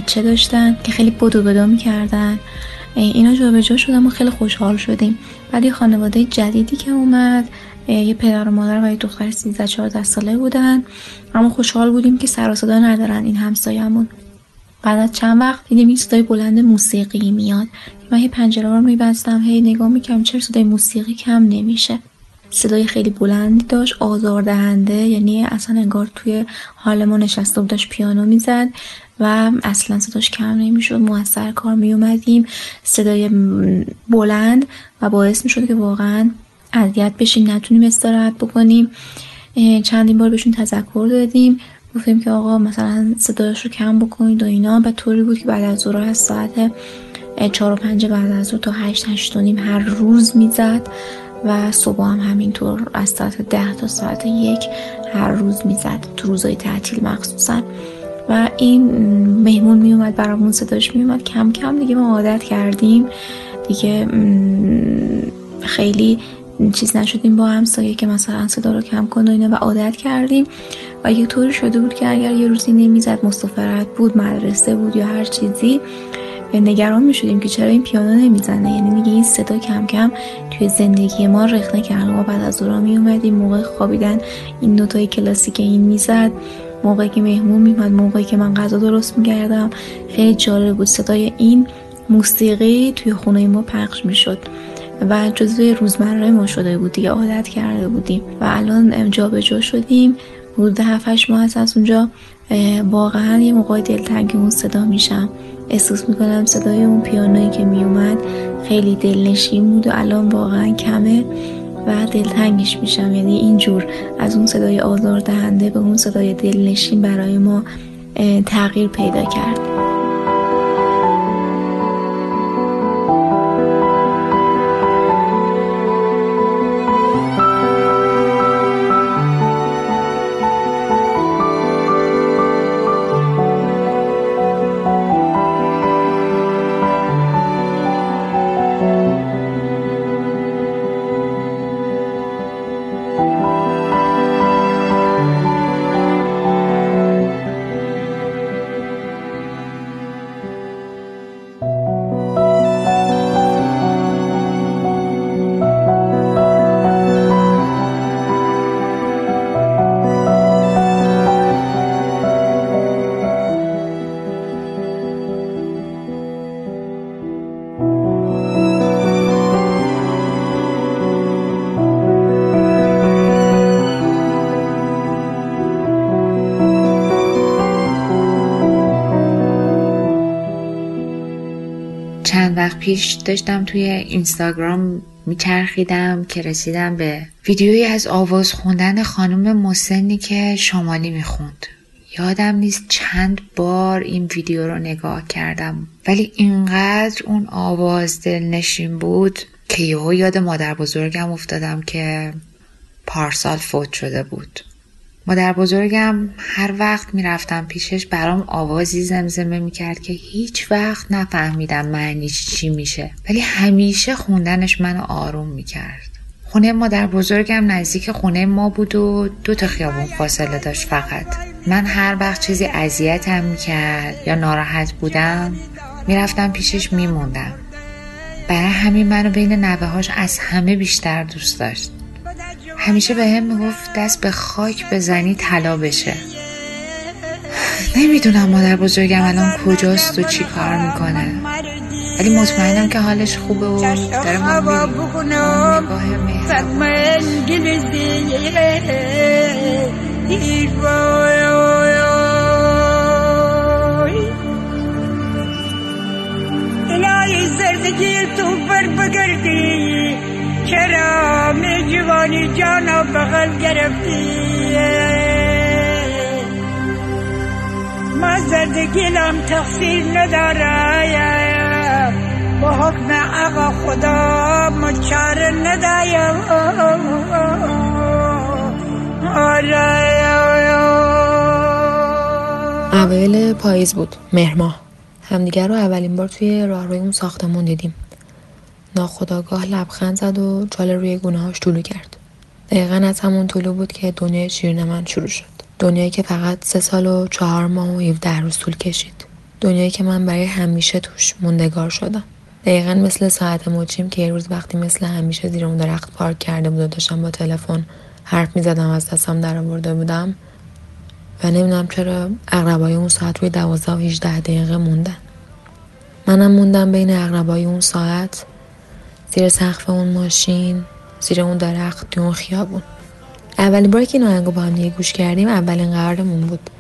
بچه 0.09 0.23
داشتن 0.23 0.77
که 0.85 0.93
خیلی 0.93 1.11
بدو 1.11 1.43
بدو 1.43 1.67
می‌کردن. 1.67 2.39
اینا 2.95 3.35
جابجا 3.35 3.77
شدن 3.77 3.99
ما 3.99 4.11
خیلی 4.11 4.31
خوشحال 4.31 4.77
شدیم. 4.77 5.19
بعد 5.53 5.65
یه 5.65 5.73
خانواده 5.73 6.25
جدیدی 6.25 6.77
که 6.77 6.91
اومد 6.91 7.49
یه 7.89 8.15
پدر 8.15 8.49
و 8.49 8.51
مادر 8.51 8.85
و 8.85 8.91
یه 8.91 8.97
دختر 8.97 9.31
13 9.31 9.67
14 9.67 10.03
ساله 10.03 10.37
بودن. 10.37 10.83
اما 11.35 11.49
خوشحال 11.49 11.91
بودیم 11.91 12.19
که 12.19 12.27
سر 12.27 12.57
ندارن 12.65 13.25
این 13.25 13.37
همسایه‌مون. 13.37 14.09
بعد 14.83 14.99
از 14.99 15.13
چند 15.13 15.41
وقت 15.41 15.69
دیدیم 15.69 15.89
این 15.89 15.97
صدای 15.97 16.23
بلند 16.23 16.59
موسیقی 16.59 17.31
میاد. 17.31 17.67
من 18.11 18.19
هی 18.19 18.29
پنجره 18.29 18.69
رو 18.69 18.81
میبستم 18.81 19.43
هی 19.43 19.61
نگاه 19.61 19.89
می‌کردم 19.89 20.23
چرا 20.23 20.41
صدای 20.41 20.65
موسیقی 20.65 21.15
کم 21.15 21.43
نمیشه. 21.43 21.99
صدای 22.51 22.85
خیلی 22.85 23.11
بلندی 23.11 23.65
داشت 23.65 23.95
آزاردهنده 24.01 24.95
یعنی 24.95 25.45
اصلا 25.45 25.81
انگار 25.81 26.11
توی 26.15 26.45
حال 26.75 27.05
ما 27.05 27.17
نشسته 27.17 27.61
بود 27.61 27.75
پیانو 27.75 28.25
می‌زد. 28.25 28.69
و 29.21 29.51
اصلا 29.63 29.99
صداش 29.99 30.31
کم 30.31 30.45
نمی‌شد. 30.45 30.95
موثر 30.95 31.53
کار 31.53 31.75
میومدیم 31.75 32.47
صدای 32.83 33.31
بلند 34.09 34.67
و 35.03 35.11
باعث 35.11 35.45
می‌شد 35.45 35.67
که 35.67 35.75
واقعا 35.75 36.31
اذیت 36.73 37.13
بشیم. 37.19 37.51
نتونیم 37.51 37.83
استراحت 37.83 38.35
بکنیم. 38.35 38.91
چندین 39.85 40.19
بار 40.19 40.31
بهشون 40.31 40.53
تذکر 40.53 41.09
دادیم. 41.11 41.61
گفتیم 41.97 42.21
که 42.21 42.31
آقا 42.31 42.59
مثلا 42.59 43.15
صداش 43.19 43.65
رو 43.65 43.71
کم 43.71 43.99
بکنید 43.99 44.43
و 44.43 44.47
اینا. 44.47 44.83
و 44.85 44.93
طوری 44.93 45.23
بود 45.23 45.39
که 45.39 45.45
بعد 45.45 45.65
از 45.65 45.79
ظهر 45.79 45.97
از 45.97 46.19
ساعت 46.19 46.73
چهار 47.53 47.73
و 47.73 47.77
پنج 47.77 48.07
بعد 48.07 48.31
از 48.31 48.47
ظهر 48.47 48.61
تا 48.61 48.71
هشت 48.71 49.09
هشت 49.09 49.37
و 49.37 49.41
نیم 49.41 49.59
هر 49.59 49.79
روز 49.79 50.37
می‌زد. 50.37 50.89
و 51.45 51.73
صبح 51.73 52.05
هم 52.05 52.21
همینطور 52.21 52.91
از 52.95 53.11
ساعت 53.11 53.43
ده 53.49 53.75
تا 53.75 53.87
ساعت 53.87 54.27
یک 54.27 54.65
هر 55.15 55.33
روز 55.33 55.67
می‌زد. 55.67 56.07
تو 56.17 56.29
روزای 56.29 56.57
تعطیل 56.57 57.05
مخصوصا. 57.05 57.63
و 58.29 58.49
این 58.57 58.83
مهمون 59.43 59.79
میومد 59.79 60.17
برامون 60.17 60.53
صداش 60.53 60.97
میومد. 60.97 61.23
کم 61.23 61.53
کم 61.53 61.79
دیگه 61.79 61.95
ما 61.95 62.17
عادت 62.17 62.43
کردیم. 62.43 63.07
دیگه 63.69 64.09
خیلی 65.61 66.19
چیز 66.73 66.97
نشدیم 66.97 67.37
با 67.37 67.47
همسایه 67.47 67.95
که 67.95 68.07
مثلا 68.07 68.49
صدا 68.49 68.73
رو 68.73 68.81
کم 68.81 69.07
کن 69.07 69.29
و 69.29 69.31
اینا. 69.31 69.49
و 69.49 69.55
عادت 69.55 69.97
کردیم. 69.97 70.47
و 71.05 71.13
یه 71.13 71.27
طوری 71.27 71.53
شده 71.53 71.81
بود 71.81 71.95
که 71.95 72.09
اگر 72.09 72.33
یه 72.33 72.49
روزی 72.49 72.73
نمی‌زد 72.73 73.19
مسافرت 73.23 73.87
بود 73.87 74.19
مدرسه 74.19 74.77
بود 74.77 74.97
یا 74.97 75.07
هر 75.07 75.25
چیزی 75.25 75.81
نگران 76.55 77.03
می 77.03 77.15
شدیم 77.15 77.41
که 77.41 77.49
چرا 77.49 77.67
این 77.67 77.83
پیانو 77.83 78.15
نمی‌زنه. 78.15 78.73
یعنی 78.73 78.91
میگه 78.91 79.13
این 79.13 79.25
صدا 79.25 79.59
کم 79.59 79.87
کم 79.87 80.11
توی 80.51 80.69
زندگی 80.69 81.27
ما 81.27 81.45
رخنه 81.45 81.81
کرد. 81.81 82.07
ما 82.07 82.23
بعد 82.23 82.43
از 82.43 82.59
دورا 82.59 82.81
می 82.81 82.97
اومدیم 82.97 83.35
موقع 83.35 83.63
خوابیدن 83.63 84.19
این 84.61 84.75
نوتای 84.75 85.07
کلاسیک 85.07 85.61
این 85.61 85.81
می‌زد. 85.81 86.31
موقعی 86.85 87.09
که 87.09 87.21
مهمون 87.21 87.63
میومد 87.63 87.93
موقعی 87.93 88.25
که 88.25 88.37
من 88.37 88.55
غذا 88.55 88.79
درست 88.79 89.19
می‌کردم. 89.19 89.71
خیلی 90.11 90.35
جالب 90.35 90.77
بود 90.77 90.87
صدای 90.87 91.33
این 91.39 91.67
موسیقی 92.11 92.93
توی 92.97 93.13
خونه 93.13 93.47
ما 93.47 93.63
پخش 93.63 94.07
می‌شد 94.07 94.39
و 95.11 95.31
جزوی 95.35 95.75
روزمره 95.75 96.31
ما 96.31 96.47
شده 96.47 96.79
بود 96.79 96.93
دیگه 96.93 97.11
عادت 97.11 97.49
کرده 97.49 97.89
بودیم 97.89 98.23
و 98.41 98.45
الان 98.49 99.11
جابجا 99.11 99.61
شدیم. 99.61 100.17
حدود 100.55 100.81
7 100.81 101.31
ماه 101.31 101.43
از 101.43 101.77
اونجا 101.77 102.09
واقعا 102.91 103.39
یه 103.39 103.53
موقع 103.53 103.81
دلتنگ 103.81 104.31
اون 104.35 104.51
صدا 104.51 104.85
میشم. 104.85 105.29
احساس 105.71 106.09
می‌کنم 106.09 106.45
صدای 106.45 106.85
اون 106.85 107.01
پیانویی 107.01 107.51
که 107.51 107.65
میومد 107.65 108.19
خیلی 108.69 108.95
دلنشین 108.95 109.71
بود 109.71 109.87
و 109.87 109.91
الان 109.95 110.29
واقعا 110.29 110.73
کمه. 110.73 111.25
و 111.89 112.07
دلتنگش 112.07 112.77
میشم. 112.77 113.15
یعنی 113.15 113.37
اینجور 113.37 113.87
از 114.19 114.37
اون 114.37 114.47
صدای 114.47 114.81
آزار 114.81 115.21
دهنده 115.21 115.71
به 115.71 115.79
اون 115.79 115.97
صدای 115.97 116.35
دلنشین 116.35 117.03
برای 117.03 117.39
ما 117.39 117.63
تغییر 118.47 118.89
پیدا 118.89 119.25
کرد. 119.25 119.88
پیش 182.89 183.13
داشتم 183.13 183.65
توی 183.65 183.83
اینستاگرام 183.83 185.03
میچرخیدم 185.27 186.25
که 186.25 186.43
رسیدم 186.43 186.97
به 186.97 187.27
ویدیویی 187.49 187.85
از 187.85 188.07
آواز 188.07 188.53
خوندن 188.53 189.03
خانم 189.03 189.57
مسنی 189.57 190.17
که 190.17 190.57
شمالی 190.57 191.11
می‌خوند. 191.11 191.67
یادم 192.19 192.57
نیست 192.57 192.85
چند 192.89 193.41
بار 193.57 194.01
این 194.01 194.27
ویدیو 194.27 194.67
رو 194.67 194.79
نگاه 194.79 195.29
کردم 195.29 195.89
ولی 196.07 196.33
اینقدر 196.37 197.23
اون 197.27 197.47
آواز 197.47 198.23
دلنشین 198.23 198.99
بود 198.99 199.39
که 199.69 199.83
یهو 199.83 200.15
یاد 200.15 200.39
مادر 200.39 200.75
بزرگم 200.75 201.33
افتادم 201.33 201.81
که 201.81 202.33
پارسال 203.07 203.57
فوت 203.57 203.93
شده 203.93 204.23
بود. 204.23 204.61
مادر 205.29 205.53
بزرگم 205.53 206.29
هر 206.39 206.75
وقت 206.79 207.15
می‌رفتم 207.15 207.67
پیشش 207.67 208.07
برام 208.07 208.45
آوازی 208.47 209.03
زمزمه 209.03 209.59
می‌کرد 209.59 210.01
که 210.01 210.13
هیچ 210.13 210.71
وقت 210.71 211.07
نفهمیدم 211.11 211.87
معنیش 211.87 212.47
چی 212.47 212.69
میشه. 212.69 213.11
ولی 213.29 213.41
همیشه 213.41 214.15
خوندنش 214.15 214.81
منو 214.81 215.03
آروم 215.03 215.49
می‌کرد. 215.49 216.11
خونه 216.45 216.73
مادر 216.73 217.07
بزرگم 217.07 217.73
نزدیک 217.73 218.11
خونه 218.11 218.47
ما 218.47 218.69
بود 218.69 218.95
و 218.95 219.29
دو 219.45 219.55
تا 219.55 219.67
خیابون 219.67 220.05
فاصله 220.05 220.59
داشت 220.59 220.89
فقط. 220.89 221.27
من 221.67 221.87
هر 221.87 222.17
وقت 222.21 222.41
چیزی 222.47 222.65
اذیتم 222.65 223.45
می‌کرد 223.45 224.15
یا 224.27 224.35
ناراحت 224.35 224.93
بودم 224.93 225.57
می‌رفتم 226.07 226.53
پیشش 226.53 226.93
میموندم. 226.93 227.53
برای 228.49 228.71
همین 228.71 229.09
منو 229.09 229.31
بین 229.31 229.53
نوههاش 229.65 230.11
از 230.17 230.39
همه 230.39 230.77
بیشتر 230.77 231.25
دوست 231.25 231.61
داشت. 231.61 231.91
همیشه 232.79 233.15
به 233.15 233.27
هم 233.27 233.43
می‌گفت 233.43 233.93
دست 233.97 234.21
به 234.21 234.31
خاک 234.31 234.85
بزنی 234.93 235.35
طلا 235.35 235.77
بشه. 235.77 236.15
نمی‌دونم 237.97 238.49
مادر 238.49 238.77
بزرگم 238.77 239.23
الان 239.23 239.53
کجاست 239.67 240.19
و 240.19 240.23
چی 240.23 240.45
کار 240.45 240.77
می‌کنه. 240.77 241.43
ولی 242.19 242.39
مطمئنم 242.39 242.89
که 242.89 242.99
حالش 242.99 243.37
خوبه 243.37 243.67
و 243.67 243.81
داره 244.11 244.39
ما 244.39 244.61
الهی 256.91 257.47
زردگی 257.47 258.27
تو 258.37 258.57
بر 258.69 258.87
بگردی. 258.87 260.38
چرا 260.71 261.53
می 261.53 261.93
جوانی 261.93 262.49
جانا 262.55 263.03
بغل 263.03 263.59
گرفتی؟ 263.59 264.79
ما 268.21 268.41
زردگیلم 268.51 269.41
تقصیر 269.47 270.05
نداره 270.15 271.09
با 272.61 272.71
حکم 272.71 273.11
آقا 273.47 273.71
خدا 273.71 274.71
مچار 274.71 275.39
ندایم 275.65 276.37
اوایل 282.93 283.53
پاییز 283.53 283.95
بود 283.95 284.17
مهرماه 284.33 284.81
همدیگر 285.31 285.69
رو 285.69 285.75
اولین 285.75 286.17
بار 286.17 286.29
توی 286.29 286.67
راهروی 286.67 286.99
اون 286.99 287.13
ساختمون 287.13 287.65
دیدیم. 287.65 287.95
ناخداگاه 288.97 289.67
لبخند 289.67 290.17
زد 290.17 290.39
و 290.39 290.67
جال 290.71 290.91
روی 290.91 291.19
گونه 291.19 291.39
هاش 291.39 291.61
طولو 291.61 291.83
کرد. 291.83 292.17
دقیقا 292.71 292.95
از 292.95 293.21
همون 293.21 293.47
طولو 293.47 293.73
بود 293.73 293.93
که 293.93 294.13
دنیای 294.17 294.51
شیرین 294.51 294.85
من 294.85 295.05
شروع 295.05 295.27
شد. 295.27 295.45
دنیایی 295.79 296.11
که 296.11 296.23
فقط 296.23 296.65
سه 296.65 296.81
سال 296.81 297.07
و 297.07 297.27
چهار 297.27 297.67
ماه 297.67 297.89
و 297.89 298.01
17 298.01 298.41
روز 298.41 298.59
طول 298.59 298.77
کشید. 298.77 299.25
دنیایی 299.61 299.91
که 299.91 300.03
من 300.03 300.27
برای 300.27 300.45
همیشه 300.45 301.01
توش 301.01 301.35
موندگار 301.41 301.91
شدم. 301.91 302.25
دقیقا 302.65 302.95
مثل 302.95 303.29
ساعت 303.29 303.69
مچیم 303.69 304.09
که 304.09 304.23
یه 304.23 304.31
روز 304.31 304.47
وقتی 304.51 304.79
مثل 304.79 305.07
همیشه 305.07 305.49
زیر 305.49 305.65
اون 305.65 305.77
درخت 305.77 306.13
پارک 306.13 306.39
کرده 306.39 306.71
بود 306.71 306.81
و 306.81 306.87
داشتم 306.87 307.23
با 307.23 307.31
تلفن 307.31 307.87
حرف 308.25 308.57
می‌زدم 308.57 308.91
از 308.91 309.11
دستم 309.11 309.41
در 309.41 309.57
آورده 309.57 309.95
بودم 309.95 310.35
و 311.45 311.51
نمی‌دونم 311.51 311.89
چرا 311.89 312.31
اقربای 312.53 312.95
اون 312.95 313.09
ساعت 313.09 313.39
روی 313.39 313.51
دوازده 313.51 313.93
و 313.93 313.99
18 313.99 314.41
دقیقه 314.41 314.77
موندن. 314.77 315.17
منم 316.27 316.51
موندم 316.53 316.93
بین 316.93 317.11
اقربای 317.11 317.65
اون 317.65 317.81
ساعت 317.81 318.45
زیر 319.35 319.49
سقف 319.49 319.91
اون 319.91 320.13
ماشین 320.13 320.85
زیر 321.21 321.41
اون 321.41 321.57
درخت 321.57 322.11
توی 322.11 322.23
اون 322.23 322.33
خیابون. 322.33 322.83
اولین 323.59 323.91
باری 323.91 324.07
که 324.07 324.19
این 324.19 324.27
آهنگو 324.27 324.51
با 324.51 324.63
هم 324.63 324.75
دیگه 324.75 324.91
گوش 324.91 325.13
کردیم 325.13 325.49
اولین 325.49 325.91
قرارمون 325.91 326.41
بود. 326.41 326.71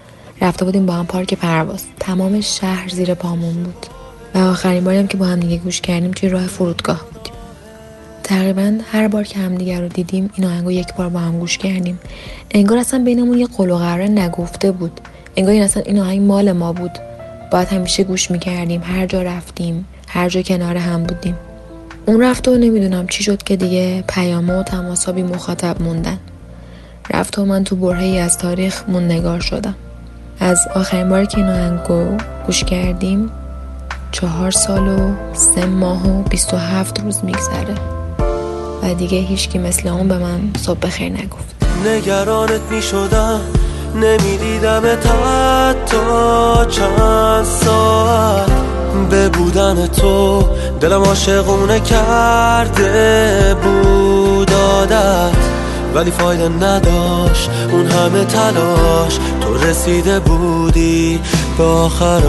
رفته 0.40 0.64
بودیم 0.64 0.86
با 0.86 0.92
هم 0.92 1.06
پارک 1.06 1.34
پرواز. 1.34 1.84
تمام 2.00 2.40
شهر 2.40 2.88
زیر 2.88 3.14
پامون 3.14 3.62
بود. 3.62 3.86
و 4.34 4.38
آخرین 4.38 4.84
باری 4.84 4.98
هم 4.98 5.06
که 5.06 5.16
با 5.16 5.26
هم 5.26 5.40
دیگه 5.40 5.56
گوش 5.56 5.80
کردیم 5.80 6.10
توی 6.10 6.28
راه 6.28 6.46
فرودگاه 6.46 7.04
بودیم. 7.12 7.32
تقریبا 8.24 8.78
هر 8.92 9.08
بار 9.08 9.24
که 9.24 9.38
همدیگه 9.38 9.80
رو 9.80 9.88
دیدیم 9.88 10.30
این 10.34 10.46
آهنگو 10.46 10.72
یک 10.72 10.94
بار 10.94 11.08
با 11.08 11.18
هم 11.18 11.38
گوش 11.38 11.58
کردیم. 11.58 11.98
انگار 12.50 12.78
اصلا 12.78 13.04
بینمون 13.04 13.38
یه 13.38 13.46
قول 13.46 13.70
و 13.70 13.76
قرار 13.76 14.08
نگفته 14.08 14.72
بود. 14.72 15.00
انگار 15.36 15.52
این 15.52 15.62
اصلا 15.62 15.82
این 15.82 15.98
آهنگ 15.98 16.20
مال 16.20 16.52
ما 16.52 16.72
بود. 16.72 16.98
باید 17.52 17.68
همیشه 17.68 18.04
گوش 18.04 18.30
می‌کردیم. 18.30 18.82
هر 18.84 19.06
جا 19.06 19.22
رفتیم 19.22 19.84
هر 20.08 20.28
جا 20.28 20.42
کنار 20.42 20.76
هم 20.76 21.02
بودیم. 21.04 21.36
اون 22.08 22.20
رفت 22.22 22.48
و 22.48 22.54
نمی‌دونم 22.54 23.06
چی 23.06 23.22
شد 23.22 23.42
که 23.42 23.56
دیگه 23.56 24.04
پیامه 24.08 24.54
و 24.54 24.62
تماسا 24.62 25.12
بی 25.12 25.22
مخاطب 25.22 25.82
موندن. 25.82 26.18
رفت 27.10 27.38
و 27.38 27.44
من 27.44 27.64
تو 27.64 27.76
برهی 27.76 28.18
از 28.18 28.38
تاریخ 28.38 28.82
موندگار 28.88 29.40
شدم. 29.40 29.74
از 30.40 30.58
آخرین 30.74 31.08
باری 31.08 31.26
که 31.26 31.38
این 31.38 31.46
آهنگو 31.46 32.16
گوش 32.46 32.64
کردیم 32.64 33.30
چهار 34.12 34.50
سال 34.50 34.88
و 34.88 35.14
سه 35.32 35.66
ماه 35.66 36.08
و 36.08 36.22
بیست 36.22 36.54
و 36.54 36.56
هفت 36.56 37.00
روز 37.00 37.24
میگذره. 37.24 37.74
و 38.82 38.94
دیگه 38.94 39.18
هیچکی 39.18 39.58
مثل 39.58 39.88
اون 39.88 40.08
به 40.08 40.18
من 40.18 40.40
صبح 40.58 40.78
بخیر 40.78 41.12
نگفت. 41.12 41.56
نگرانت 41.86 42.60
می 42.70 42.82
شدم 42.82 43.40
نمی‌دیدم 43.94 44.82
تا 45.86 46.64
چند 46.64 47.44
ساعت 47.44 48.50
به 49.10 49.28
بودن 49.28 49.86
تو 49.86 50.44
دلم 50.80 51.02
عاشقونه 51.02 51.80
کرده 51.80 53.56
بود 53.62 54.52
عادت 54.52 55.36
ولی 55.94 56.10
فایده 56.10 56.48
نداشت 56.48 57.50
اون 57.72 57.86
همه 57.86 58.24
تلاش. 58.24 59.18
تو 59.40 59.54
رسیده 59.54 60.20
بودی 60.20 61.20
به 61.58 61.64
آخراش 61.64 62.22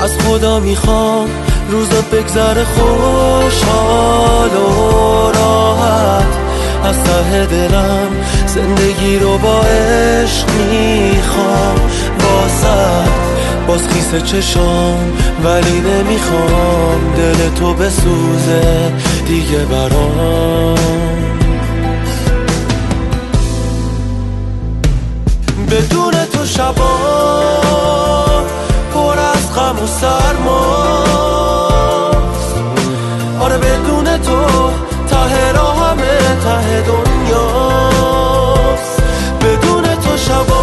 از 0.00 0.18
خدا 0.18 0.60
می‌خوام 0.60 1.28
روزا 1.70 2.00
بگذره 2.12 2.64
خوشحال 2.64 4.50
و 4.50 5.32
راحت. 5.32 6.36
از 6.84 6.96
ته 6.98 7.46
دلم 7.46 8.08
زندگی 8.46 9.18
رو 9.18 9.38
با 9.38 9.60
عشق 9.60 10.46
می‌خوام. 10.50 11.80
واسه 12.20 13.29
باز 13.70 13.88
خیس 13.88 14.14
چشام 14.24 15.12
ولی 15.44 15.80
نمی‌خوام 15.80 17.14
دل 17.16 17.54
تو 17.58 17.74
بسوزه 17.74 18.92
دیگه 19.26 19.58
برام. 19.58 20.74
بدون 25.70 26.14
تو 26.32 26.46
شبا 26.46 26.96
پر 28.94 29.18
از 29.18 29.54
غم 29.54 29.78
و 29.84 29.86
سرماست. 29.86 31.40
آره 33.40 33.58
بدون 33.58 34.04
تو 34.18 34.70
ته 35.10 35.16
همه 35.16 36.18
ته 36.44 36.82
دنیاست. 36.82 38.22
بدون 39.40 39.84
تو 39.84 40.16
شبا 40.16 40.59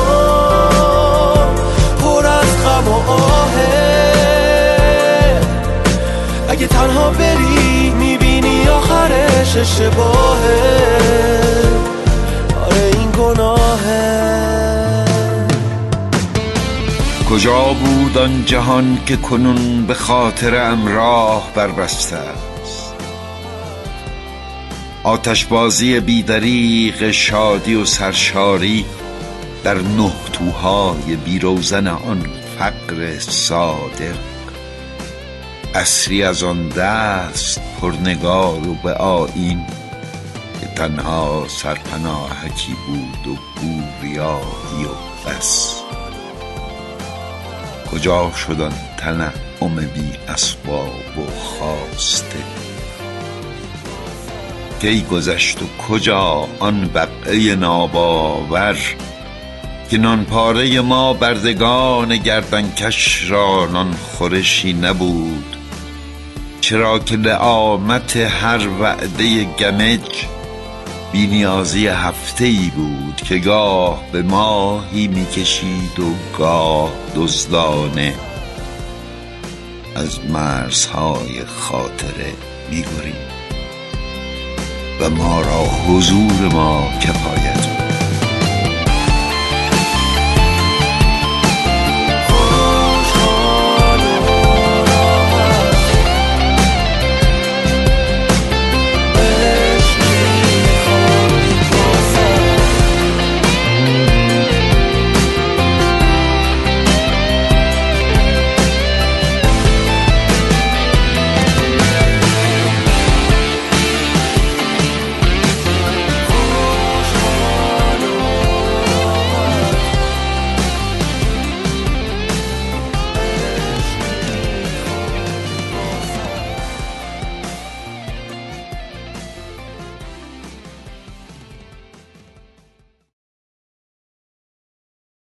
تنها 6.67 7.09
بری 7.09 7.89
می‌بینی 7.89 8.67
آخرش 8.67 9.57
اشتباهه. 9.57 10.97
آره 12.65 12.91
این 12.93 13.11
گناهه. 13.11 14.27
کجا 17.29 17.63
بود 17.73 18.17
آن 18.17 18.45
جهان 18.45 18.97
که 19.05 19.17
کنون 19.17 19.85
به 19.85 19.93
خاطر 19.93 20.55
امراه 20.71 21.51
بربسته 21.55 22.15
است؟ 22.15 22.93
آتشبازی 25.03 25.99
بیدریق 25.99 27.11
شادی 27.11 27.75
و 27.75 27.85
سرشاری 27.85 28.85
در 29.63 29.75
نه 29.75 30.11
توهای 30.33 31.15
بیروزن 31.25 31.87
آن 31.87 32.25
فقر 32.59 33.19
صادق 33.19 34.36
اصری 35.75 36.23
از 36.23 36.43
آن 36.43 36.69
دست 36.69 37.61
پرنگار 37.81 38.67
و 38.67 38.73
به 38.73 38.93
آیین 38.93 39.65
که 40.61 40.67
تنها 40.67 41.45
سرپناهکی 41.47 42.75
بود 42.87 43.27
و 43.27 43.37
بوریایی 43.61 44.85
و 44.85 45.29
بس. 45.29 45.81
کجا 47.91 48.31
شدن 48.31 48.71
تنعم 48.97 49.75
بی 49.75 50.11
اسباب 50.27 51.17
و 51.17 51.39
خواسته؟ 51.41 52.43
کی 54.81 55.01
گذشت 55.01 55.61
و 55.61 55.65
کجا 55.89 56.47
آن 56.59 56.89
بقعه 56.93 57.55
ناباور 57.55 58.77
که 59.89 59.97
نان 59.97 60.25
پاره 60.25 60.81
ما 60.81 61.13
بردگان 61.13 62.17
گردنکش 62.17 63.29
را 63.31 63.65
نان 63.71 63.93
خورشی 63.93 64.73
نبود 64.73 65.56
چرا 66.67 66.99
که 66.99 67.15
لعامت 67.15 68.17
هر 68.17 68.67
وعده 68.79 69.43
گمج 69.43 70.25
بینیازی 71.11 71.87
هفته 71.87 72.45
ای 72.45 72.71
بود 72.75 73.15
که 73.15 73.37
گاه 73.37 74.03
به 74.11 74.21
ماهی 74.21 75.07
می‌کشید 75.07 75.99
و 75.99 76.37
گاه 76.37 76.91
دزدانه 77.15 78.13
از 79.95 80.19
مرزهای 80.29 81.45
خاطره 81.45 82.33
میگرید 82.69 83.27
و 85.01 85.09
ما 85.09 85.41
را 85.41 85.63
حضور 85.63 86.53
ما 86.53 86.89
کفایت 87.01 87.56